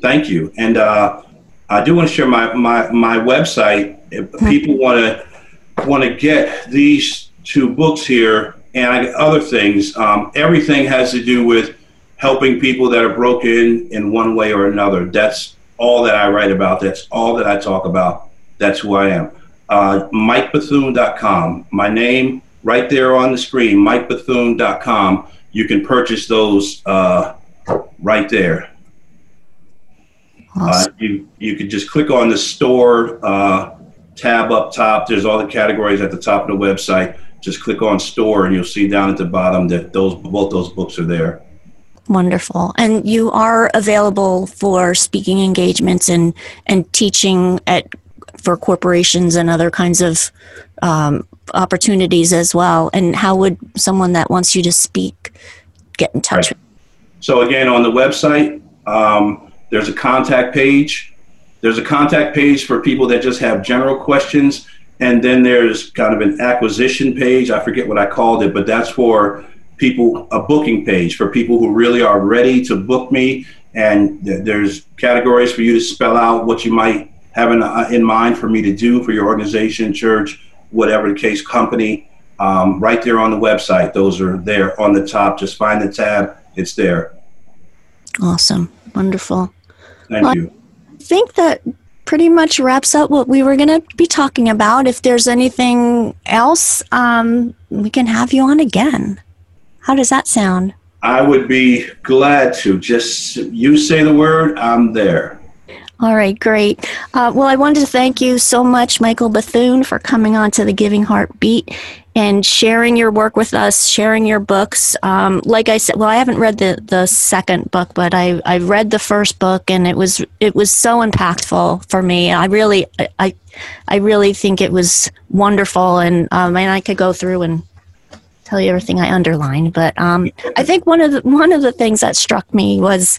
thank 0.04 0.28
you, 0.28 0.52
and 0.58 0.76
uh, 0.76 1.22
I 1.70 1.82
do 1.82 1.94
want 1.94 2.08
to 2.08 2.14
share 2.14 2.26
my 2.26 2.52
my 2.52 2.90
my 2.90 3.16
website. 3.16 3.98
If 4.10 4.30
people 4.38 4.76
want 4.76 4.98
to 4.98 5.86
want 5.88 6.04
to 6.04 6.14
get 6.14 6.70
these 6.70 7.30
two 7.42 7.74
books 7.74 8.04
here 8.04 8.54
and 8.74 8.86
I, 8.86 9.06
other 9.12 9.40
things. 9.40 9.96
Um, 9.96 10.30
everything 10.34 10.86
has 10.86 11.10
to 11.12 11.24
do 11.24 11.46
with 11.46 11.76
helping 12.16 12.60
people 12.60 12.88
that 12.90 13.02
are 13.02 13.14
broken 13.14 13.88
in 13.90 14.12
one 14.12 14.36
way 14.36 14.52
or 14.52 14.66
another. 14.66 15.06
That's 15.06 15.56
all 15.78 16.02
that 16.04 16.14
I 16.14 16.28
write 16.30 16.52
about. 16.52 16.80
That's 16.80 17.06
all 17.10 17.34
that 17.36 17.46
I 17.46 17.58
talk 17.58 17.84
about. 17.86 18.28
That's 18.58 18.80
who 18.80 18.94
I 18.96 19.08
am. 19.08 19.30
Uh, 19.68 20.08
MikeBethune.com. 20.12 21.66
My 21.70 21.88
name 21.88 22.42
right 22.62 22.88
there 22.88 23.16
on 23.16 23.32
the 23.32 23.38
screen, 23.38 23.78
MikeBethune.com. 23.78 25.28
You 25.52 25.66
can 25.66 25.84
purchase 25.84 26.26
those 26.26 26.82
uh, 26.86 27.34
right 28.00 28.28
there. 28.28 28.73
Awesome. 30.56 30.92
Uh, 30.92 30.96
you 30.98 31.28
you 31.38 31.56
could 31.56 31.70
just 31.70 31.90
click 31.90 32.10
on 32.10 32.28
the 32.28 32.38
store 32.38 33.24
uh, 33.24 33.76
tab 34.14 34.52
up 34.52 34.72
top. 34.72 35.08
There's 35.08 35.24
all 35.24 35.38
the 35.38 35.46
categories 35.46 36.00
at 36.00 36.10
the 36.10 36.18
top 36.18 36.48
of 36.48 36.58
the 36.58 36.64
website 36.64 37.18
just 37.44 37.62
click 37.62 37.82
on 37.82 38.00
store 38.00 38.46
and 38.46 38.54
you'll 38.54 38.64
see 38.64 38.88
down 38.88 39.10
at 39.10 39.18
the 39.18 39.24
bottom 39.24 39.68
that 39.68 39.92
those 39.92 40.14
both 40.14 40.50
those 40.50 40.70
books 40.70 40.98
are 40.98 41.04
there. 41.04 41.42
Wonderful. 42.08 42.72
And 42.78 43.06
you 43.06 43.30
are 43.30 43.70
available 43.74 44.46
for 44.46 44.94
speaking 44.94 45.40
engagements 45.40 46.08
and 46.08 46.32
and 46.66 46.90
teaching 46.94 47.60
at 47.66 47.86
for 48.38 48.56
corporations 48.56 49.36
and 49.36 49.50
other 49.50 49.70
kinds 49.70 50.00
of 50.00 50.32
um, 50.82 51.26
opportunities 51.52 52.32
as 52.32 52.54
well. 52.54 52.90
And 52.92 53.14
how 53.14 53.36
would 53.36 53.58
someone 53.76 54.12
that 54.14 54.30
wants 54.30 54.56
you 54.56 54.62
to 54.62 54.72
speak 54.72 55.32
get 55.98 56.14
in 56.14 56.22
touch? 56.22 56.50
Right. 56.50 56.60
So 57.20 57.42
again, 57.42 57.68
on 57.68 57.82
the 57.82 57.90
website, 57.90 58.62
um, 58.86 59.43
there's 59.70 59.88
a 59.88 59.92
contact 59.92 60.54
page. 60.54 61.14
There's 61.60 61.78
a 61.78 61.84
contact 61.84 62.34
page 62.34 62.66
for 62.66 62.80
people 62.80 63.06
that 63.08 63.22
just 63.22 63.40
have 63.40 63.62
general 63.62 63.96
questions 63.96 64.66
and 65.00 65.22
then 65.22 65.42
there's 65.42 65.90
kind 65.90 66.14
of 66.14 66.20
an 66.20 66.40
acquisition 66.40 67.14
page. 67.14 67.50
I 67.50 67.60
forget 67.60 67.86
what 67.86 67.98
I 67.98 68.06
called 68.06 68.42
it, 68.42 68.54
but 68.54 68.66
that's 68.66 68.90
for 68.90 69.44
people, 69.76 70.28
a 70.30 70.40
booking 70.40 70.84
page 70.84 71.16
for 71.16 71.28
people 71.28 71.58
who 71.58 71.72
really 71.72 72.02
are 72.02 72.20
ready 72.20 72.64
to 72.66 72.76
book 72.76 73.10
me. 73.10 73.46
And 73.74 74.24
th- 74.24 74.44
there's 74.44 74.82
categories 74.96 75.52
for 75.52 75.62
you 75.62 75.74
to 75.74 75.80
spell 75.80 76.16
out 76.16 76.46
what 76.46 76.64
you 76.64 76.72
might 76.72 77.10
have 77.32 77.50
in, 77.50 77.62
uh, 77.62 77.88
in 77.90 78.04
mind 78.04 78.38
for 78.38 78.48
me 78.48 78.62
to 78.62 78.74
do 78.74 79.02
for 79.02 79.10
your 79.10 79.26
organization, 79.26 79.92
church, 79.92 80.40
whatever 80.70 81.12
the 81.12 81.18
case, 81.18 81.44
company. 81.44 82.08
Um, 82.38 82.80
right 82.80 83.02
there 83.02 83.20
on 83.20 83.30
the 83.30 83.36
website. 83.36 83.92
Those 83.92 84.20
are 84.20 84.38
there 84.38 84.80
on 84.80 84.92
the 84.92 85.06
top. 85.06 85.38
Just 85.38 85.56
find 85.56 85.80
the 85.80 85.92
tab, 85.92 86.36
it's 86.56 86.74
there. 86.74 87.14
Awesome. 88.22 88.72
Wonderful. 88.94 89.52
Thank 90.08 90.24
well, 90.24 90.36
you. 90.36 90.52
I 90.92 90.96
think 91.02 91.34
that 91.34 91.62
pretty 92.04 92.28
much 92.28 92.60
wraps 92.60 92.94
up 92.94 93.10
what 93.10 93.28
we 93.28 93.42
were 93.42 93.56
going 93.56 93.68
to 93.68 93.82
be 93.96 94.06
talking 94.06 94.48
about. 94.48 94.86
If 94.86 95.02
there's 95.02 95.26
anything 95.26 96.14
else, 96.26 96.82
um, 96.92 97.54
we 97.70 97.90
can 97.90 98.06
have 98.06 98.32
you 98.32 98.42
on 98.42 98.60
again. 98.60 99.20
How 99.80 99.94
does 99.94 100.10
that 100.10 100.26
sound? 100.26 100.74
I 101.02 101.20
would 101.20 101.48
be 101.48 101.86
glad 102.02 102.54
to. 102.54 102.78
Just 102.78 103.36
you 103.36 103.76
say 103.76 104.02
the 104.02 104.14
word, 104.14 104.58
I'm 104.58 104.92
there. 104.92 105.40
All 106.00 106.14
right, 106.14 106.38
great. 106.38 106.84
Uh, 107.14 107.32
well, 107.34 107.46
I 107.46 107.56
wanted 107.56 107.80
to 107.80 107.86
thank 107.86 108.20
you 108.20 108.38
so 108.38 108.64
much, 108.64 109.00
Michael 109.00 109.28
Bethune, 109.28 109.84
for 109.84 109.98
coming 109.98 110.36
on 110.36 110.50
to 110.52 110.64
the 110.64 110.72
Giving 110.72 111.04
Heart 111.04 111.38
Beat 111.38 111.70
and 112.16 112.44
sharing 112.44 112.96
your 112.96 113.10
work 113.10 113.36
with 113.36 113.54
us, 113.54 113.86
sharing 113.86 114.26
your 114.26 114.40
books. 114.40 114.96
Um, 115.02 115.40
like 115.44 115.68
I 115.68 115.78
said, 115.78 115.96
well, 115.96 116.08
I 116.08 116.16
haven't 116.16 116.38
read 116.38 116.58
the, 116.58 116.78
the 116.82 117.06
second 117.06 117.70
book, 117.70 117.94
but 117.94 118.12
I, 118.12 118.40
I 118.44 118.58
read 118.58 118.90
the 118.90 118.98
first 118.98 119.38
book, 119.38 119.70
and 119.70 119.86
it 119.86 119.96
was 119.96 120.24
it 120.40 120.54
was 120.54 120.70
so 120.70 120.98
impactful 120.98 121.88
for 121.88 122.02
me. 122.02 122.32
I 122.32 122.46
really 122.46 122.86
I 123.18 123.34
I 123.88 123.96
really 123.96 124.32
think 124.32 124.60
it 124.60 124.72
was 124.72 125.10
wonderful, 125.28 125.98
and 125.98 126.28
um, 126.32 126.56
and 126.56 126.70
I 126.70 126.80
could 126.80 126.96
go 126.96 127.12
through 127.12 127.42
and 127.42 127.62
tell 128.44 128.60
you 128.60 128.68
everything 128.68 129.00
I 129.00 129.10
underlined. 129.12 129.72
But 129.72 129.98
um, 129.98 130.30
I 130.56 130.62
think 130.62 130.86
one 130.86 131.00
of 131.00 131.12
the 131.12 131.20
one 131.22 131.52
of 131.52 131.62
the 131.62 131.72
things 131.72 132.00
that 132.00 132.16
struck 132.16 132.52
me 132.54 132.80
was 132.80 133.18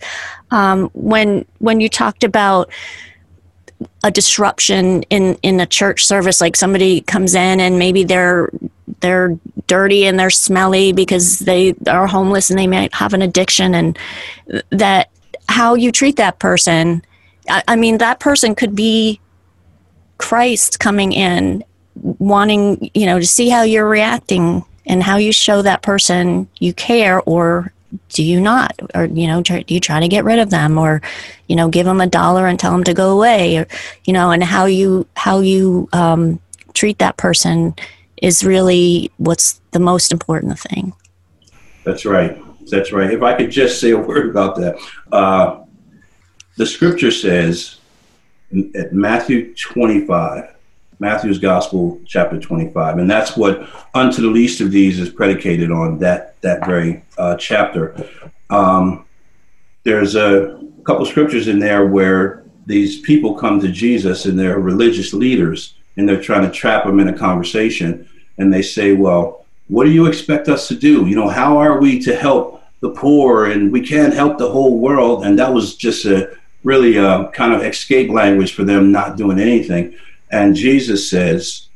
um, 0.52 0.90
when 0.94 1.46
when 1.60 1.80
you 1.80 1.90
talked 1.90 2.24
about 2.24 2.72
a 4.04 4.12
disruption 4.12 5.04
in 5.04 5.36
in 5.42 5.60
a 5.60 5.66
church 5.66 6.06
service 6.06 6.40
like 6.40 6.56
somebody 6.56 7.02
comes 7.02 7.36
in 7.36 7.60
and 7.60 7.78
maybe 7.78 8.04
they're 8.04 8.50
they're 9.02 9.38
dirty 9.68 10.06
and 10.06 10.18
they're 10.18 10.30
smelly 10.30 10.94
because 10.94 11.40
they 11.40 11.76
are 11.88 12.08
homeless 12.08 12.50
and 12.50 12.58
they 12.58 12.68
might 12.68 12.94
have 12.94 13.14
an 13.14 13.22
addiction 13.22 13.76
and 13.76 13.98
that 14.70 15.10
how 15.50 15.74
you 15.74 15.92
treat 15.92 16.16
that 16.16 16.40
person 16.40 17.04
I, 17.50 17.64
I 17.68 17.76
mean 17.76 17.98
that 17.98 18.20
person 18.20 18.56
could 18.56 18.76
be 18.76 19.20
christ 20.18 20.80
coming 20.80 21.12
in 21.12 21.64
wanting 21.96 22.90
you 22.94 23.06
know 23.06 23.20
to 23.20 23.28
see 23.28 23.50
how 23.50 23.64
you're 23.64 23.90
reacting 23.90 24.64
and 24.88 25.04
how 25.04 25.18
you 25.18 25.32
show 25.32 25.62
that 25.62 25.82
person 25.82 26.48
you 26.60 26.74
care 26.74 27.22
or 27.22 27.74
do 28.10 28.24
you 28.24 28.42
not? 28.42 28.78
Or 28.94 29.06
you 29.06 29.28
know 29.28 29.42
do 29.42 29.64
you 29.68 29.80
try 29.80 30.00
to 30.00 30.08
get 30.08 30.24
rid 30.24 30.40
of 30.40 30.50
them 30.50 30.78
or 30.78 31.02
you 31.48 31.56
know 31.56 31.70
give 31.70 31.86
them 31.86 32.02
a 32.02 32.08
dollar 32.08 32.48
and 32.48 32.60
tell 32.60 32.72
them 32.72 32.84
to 32.86 32.94
go 32.94 33.12
away 33.12 33.58
or 33.58 33.68
you 34.06 34.14
know 34.14 34.32
and 34.32 34.44
how 34.44 34.66
you 34.66 35.08
how 35.16 35.40
you 35.40 35.88
um, 35.94 36.40
treat 36.74 37.00
that 37.00 37.18
person 37.18 37.76
is 38.22 38.44
really 38.44 39.12
what's 39.18 39.62
the 39.72 39.80
most 39.80 40.12
important 40.12 40.60
thing. 40.60 40.94
That's 41.84 42.06
right. 42.06 42.42
That's 42.68 42.92
right. 42.92 43.12
If 43.12 43.22
i 43.22 43.34
could 43.36 43.52
just 43.52 43.80
say 43.80 43.92
a 43.92 43.98
word 43.98 44.30
about 44.30 44.56
that 44.58 44.78
uh, 45.12 45.62
the 46.58 46.66
scripture 46.66 47.12
says 47.12 47.78
at 48.76 48.94
matthew 48.94 49.54
25 49.56 50.55
Matthew's 51.00 51.40
Gospel, 51.40 52.00
chapter 52.06 52.40
25. 52.40 52.98
And 52.98 53.10
that's 53.10 53.36
what 53.36 53.70
unto 53.94 54.22
the 54.22 54.28
least 54.28 54.62
of 54.62 54.72
these 54.72 55.00
is 55.00 55.10
predicated 55.10 55.72
on, 55.72 56.00
that, 56.00 56.40
that 56.42 56.66
very 56.66 57.04
uh, 57.18 57.36
chapter. 57.38 58.08
Um, 58.50 59.06
there's 59.84 60.16
a 60.16 60.62
couple 60.86 61.06
scriptures 61.06 61.48
in 61.48 61.60
there 61.60 61.86
where 61.86 62.44
these 62.66 63.02
people 63.02 63.36
come 63.36 63.60
to 63.60 63.72
Jesus 63.72 64.26
and 64.26 64.38
they're 64.38 64.60
religious 64.60 65.14
leaders 65.14 65.76
and 65.98 66.08
they're 66.08 66.22
trying 66.22 66.42
to 66.42 66.52
trap 66.52 66.86
him 66.86 67.00
in 67.00 67.08
a 67.08 67.18
conversation. 67.18 68.08
And 68.38 68.54
they 68.54 68.62
say, 68.62 68.94
Well, 68.94 69.46
what 69.68 69.86
do 69.86 69.92
you 69.92 70.06
expect 70.06 70.48
us 70.48 70.68
to 70.68 70.76
do? 70.76 71.08
You 71.08 71.16
know, 71.16 71.30
how 71.30 71.58
are 71.58 71.80
we 71.80 72.00
to 72.02 72.16
help 72.16 72.64
the 72.82 72.90
poor? 72.90 73.46
And 73.46 73.72
we 73.72 73.82
can't 73.82 74.14
help 74.14 74.38
the 74.38 74.50
whole 74.50 74.80
world. 74.80 75.26
And 75.26 75.40
that 75.40 75.54
was 75.54 75.76
just 75.76 76.06
a 76.06 76.36
really 76.64 76.98
a 76.98 77.08
uh, 77.08 77.32
kind 77.32 77.54
of 77.54 77.64
escape 77.64 78.10
language 78.10 78.54
for 78.54 78.64
them 78.64 78.92
not 78.92 79.18
doing 79.18 79.40
anything. 79.40 79.96
And 80.32 80.56
Jesus 80.56 81.10
says, 81.10 81.68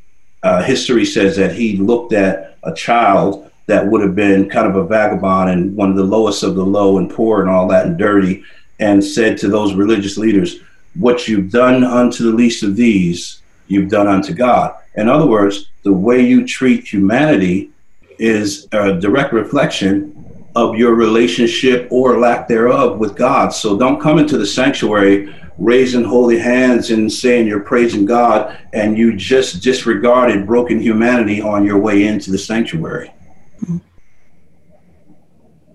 uh, 0.43 0.63
history 0.63 1.05
says 1.05 1.35
that 1.35 1.53
he 1.53 1.77
looked 1.77 2.13
at 2.13 2.57
a 2.63 2.73
child 2.73 3.51
that 3.67 3.85
would 3.85 4.01
have 4.01 4.15
been 4.15 4.49
kind 4.49 4.67
of 4.67 4.75
a 4.75 4.83
vagabond 4.83 5.49
and 5.51 5.75
one 5.75 5.91
of 5.91 5.95
the 5.95 6.03
lowest 6.03 6.43
of 6.43 6.55
the 6.55 6.65
low 6.65 6.97
and 6.97 7.09
poor 7.09 7.41
and 7.41 7.49
all 7.49 7.67
that 7.67 7.85
and 7.85 7.97
dirty, 7.97 8.43
and 8.79 9.03
said 9.03 9.37
to 9.37 9.47
those 9.47 9.73
religious 9.73 10.17
leaders, 10.17 10.59
What 10.95 11.27
you've 11.27 11.51
done 11.51 11.83
unto 11.83 12.23
the 12.23 12.35
least 12.35 12.63
of 12.63 12.75
these, 12.75 13.41
you've 13.67 13.89
done 13.89 14.07
unto 14.07 14.33
God. 14.33 14.75
In 14.95 15.07
other 15.07 15.27
words, 15.27 15.69
the 15.83 15.93
way 15.93 16.25
you 16.25 16.47
treat 16.47 16.91
humanity 16.91 17.69
is 18.17 18.67
a 18.71 18.99
direct 18.99 19.33
reflection 19.33 20.15
of 20.55 20.75
your 20.75 20.95
relationship 20.95 21.87
or 21.91 22.19
lack 22.19 22.47
thereof 22.47 22.97
with 22.97 23.15
God. 23.15 23.49
So 23.49 23.77
don't 23.77 24.01
come 24.01 24.19
into 24.19 24.37
the 24.37 24.47
sanctuary 24.47 25.33
raising 25.59 26.05
holy 26.05 26.39
hands 26.39 26.89
and 26.89 27.11
saying 27.11 27.45
you're 27.45 27.59
praising 27.59 28.05
God 28.05 28.57
and 28.73 28.97
you 28.97 29.15
just 29.15 29.61
disregarded 29.61 30.47
broken 30.47 30.79
humanity 30.79 31.41
on 31.41 31.65
your 31.65 31.77
way 31.77 32.05
into 32.07 32.31
the 32.31 32.37
sanctuary. 32.37 33.11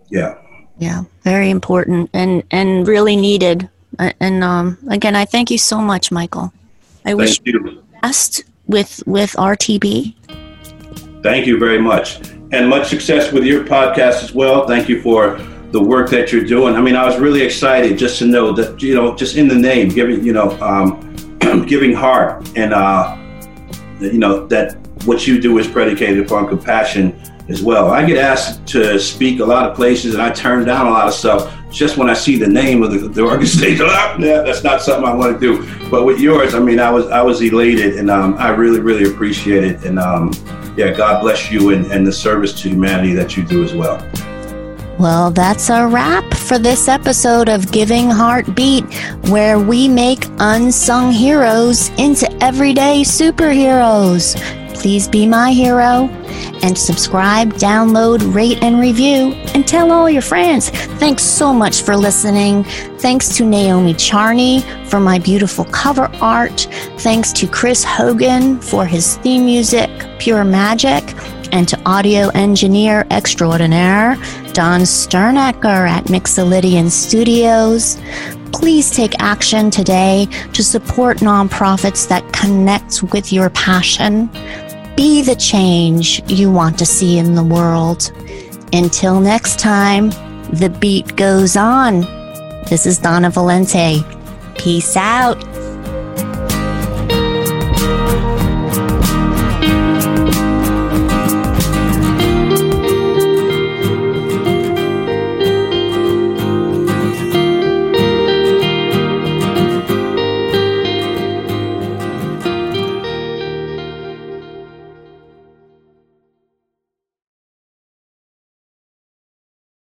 Yeah. 0.08 0.38
Yeah, 0.78 1.04
very 1.22 1.50
important 1.50 2.10
and 2.12 2.42
and 2.50 2.88
really 2.88 3.14
needed. 3.14 3.68
And 3.98 4.42
um, 4.42 4.78
again, 4.90 5.14
I 5.14 5.24
thank 5.24 5.50
you 5.50 5.58
so 5.58 5.78
much, 5.78 6.10
Michael. 6.10 6.52
I 7.04 7.10
thank 7.10 7.18
wish 7.18 7.40
you 7.44 7.52
the 7.52 7.82
best 8.02 8.44
with 8.66 9.02
with 9.06 9.32
RTB. 9.32 10.14
Thank 11.22 11.46
you 11.46 11.58
very 11.58 11.80
much, 11.80 12.18
and 12.52 12.68
much 12.68 12.88
success 12.88 13.32
with 13.32 13.44
your 13.44 13.62
podcast 13.64 14.24
as 14.24 14.34
well. 14.34 14.66
Thank 14.66 14.88
you 14.88 15.00
for 15.00 15.38
the 15.74 15.82
work 15.82 16.08
that 16.08 16.30
you're 16.30 16.44
doing. 16.44 16.76
I 16.76 16.80
mean, 16.80 16.94
I 16.94 17.04
was 17.04 17.18
really 17.18 17.42
excited 17.42 17.98
just 17.98 18.20
to 18.20 18.26
know 18.26 18.52
that 18.52 18.80
you 18.80 18.94
know, 18.94 19.16
just 19.16 19.36
in 19.36 19.48
the 19.48 19.56
name, 19.56 19.88
giving 19.88 20.24
you 20.24 20.32
know, 20.32 20.50
um, 20.62 20.86
giving 21.66 21.92
heart, 21.92 22.48
and 22.54 22.72
uh, 22.72 23.16
you 23.98 24.18
know 24.18 24.46
that 24.46 24.76
what 25.04 25.26
you 25.26 25.40
do 25.40 25.58
is 25.58 25.66
predicated 25.66 26.24
upon 26.24 26.46
compassion 26.46 27.20
as 27.48 27.60
well. 27.60 27.90
I 27.90 28.06
get 28.06 28.18
asked 28.18 28.64
to 28.68 29.00
speak 29.00 29.40
a 29.40 29.44
lot 29.44 29.68
of 29.68 29.74
places, 29.74 30.14
and 30.14 30.22
I 30.22 30.30
turn 30.30 30.64
down 30.64 30.86
a 30.86 30.90
lot 30.90 31.08
of 31.08 31.12
stuff 31.12 31.52
just 31.72 31.96
when 31.96 32.08
I 32.08 32.14
see 32.14 32.38
the 32.38 32.46
name 32.46 32.84
of 32.84 32.92
the, 32.92 33.08
the 33.08 33.22
organization. 33.22 33.86
yeah, 34.20 34.42
that's 34.42 34.62
not 34.62 34.80
something 34.80 35.04
I 35.04 35.12
want 35.12 35.40
to 35.40 35.44
do. 35.44 35.90
But 35.90 36.04
with 36.04 36.20
yours, 36.20 36.54
I 36.54 36.60
mean, 36.60 36.78
I 36.78 36.88
was 36.88 37.08
I 37.08 37.20
was 37.20 37.42
elated, 37.42 37.96
and 37.96 38.12
um, 38.12 38.36
I 38.38 38.50
really 38.50 38.78
really 38.78 39.10
appreciate 39.12 39.64
it. 39.64 39.84
And 39.84 39.98
um, 39.98 40.30
yeah, 40.76 40.92
God 40.92 41.20
bless 41.20 41.50
you 41.50 41.70
and, 41.70 41.84
and 41.90 42.06
the 42.06 42.12
service 42.12 42.52
to 42.62 42.68
humanity 42.68 43.12
that 43.14 43.36
you 43.36 43.42
do 43.42 43.64
as 43.64 43.74
well. 43.74 43.98
Well, 44.98 45.32
that's 45.32 45.70
a 45.70 45.88
wrap 45.88 46.32
for 46.34 46.56
this 46.56 46.86
episode 46.86 47.48
of 47.48 47.72
Giving 47.72 48.08
Heartbeat, 48.08 48.84
where 49.28 49.58
we 49.58 49.88
make 49.88 50.24
unsung 50.38 51.10
heroes 51.10 51.88
into 51.98 52.32
everyday 52.40 53.02
superheroes. 53.02 54.36
Please 54.72 55.08
be 55.08 55.26
my 55.26 55.50
hero 55.50 56.08
and 56.62 56.78
subscribe, 56.78 57.54
download, 57.54 58.34
rate, 58.34 58.62
and 58.62 58.78
review, 58.78 59.32
and 59.52 59.66
tell 59.66 59.90
all 59.90 60.08
your 60.08 60.22
friends. 60.22 60.70
Thanks 60.70 61.24
so 61.24 61.52
much 61.52 61.82
for 61.82 61.96
listening. 61.96 62.62
Thanks 62.98 63.36
to 63.36 63.44
Naomi 63.44 63.94
Charney 63.94 64.60
for 64.84 65.00
my 65.00 65.18
beautiful 65.18 65.64
cover 65.64 66.08
art. 66.20 66.68
Thanks 66.98 67.32
to 67.32 67.48
Chris 67.48 67.82
Hogan 67.82 68.60
for 68.60 68.86
his 68.86 69.16
theme 69.18 69.44
music, 69.44 69.90
Pure 70.20 70.44
Magic 70.44 71.02
and 71.54 71.68
to 71.68 71.80
audio 71.86 72.28
engineer 72.30 73.06
extraordinaire 73.10 74.16
Don 74.54 74.82
Sternecker 74.82 75.88
at 75.88 76.04
Mixolydian 76.04 76.88
Studios. 76.88 78.00
Please 78.52 78.88
take 78.88 79.12
action 79.18 79.68
today 79.68 80.28
to 80.52 80.62
support 80.62 81.18
nonprofits 81.18 82.06
that 82.06 82.32
connect 82.32 83.02
with 83.12 83.32
your 83.32 83.50
passion. 83.50 84.28
Be 84.96 85.22
the 85.22 85.34
change 85.34 86.22
you 86.30 86.52
want 86.52 86.78
to 86.78 86.86
see 86.86 87.18
in 87.18 87.34
the 87.34 87.42
world. 87.42 88.12
Until 88.72 89.20
next 89.20 89.58
time, 89.58 90.10
the 90.52 90.72
beat 90.80 91.16
goes 91.16 91.56
on. 91.56 92.02
This 92.70 92.86
is 92.86 92.98
Donna 92.98 93.32
Valente. 93.32 94.04
Peace 94.56 94.96
out. 94.96 95.53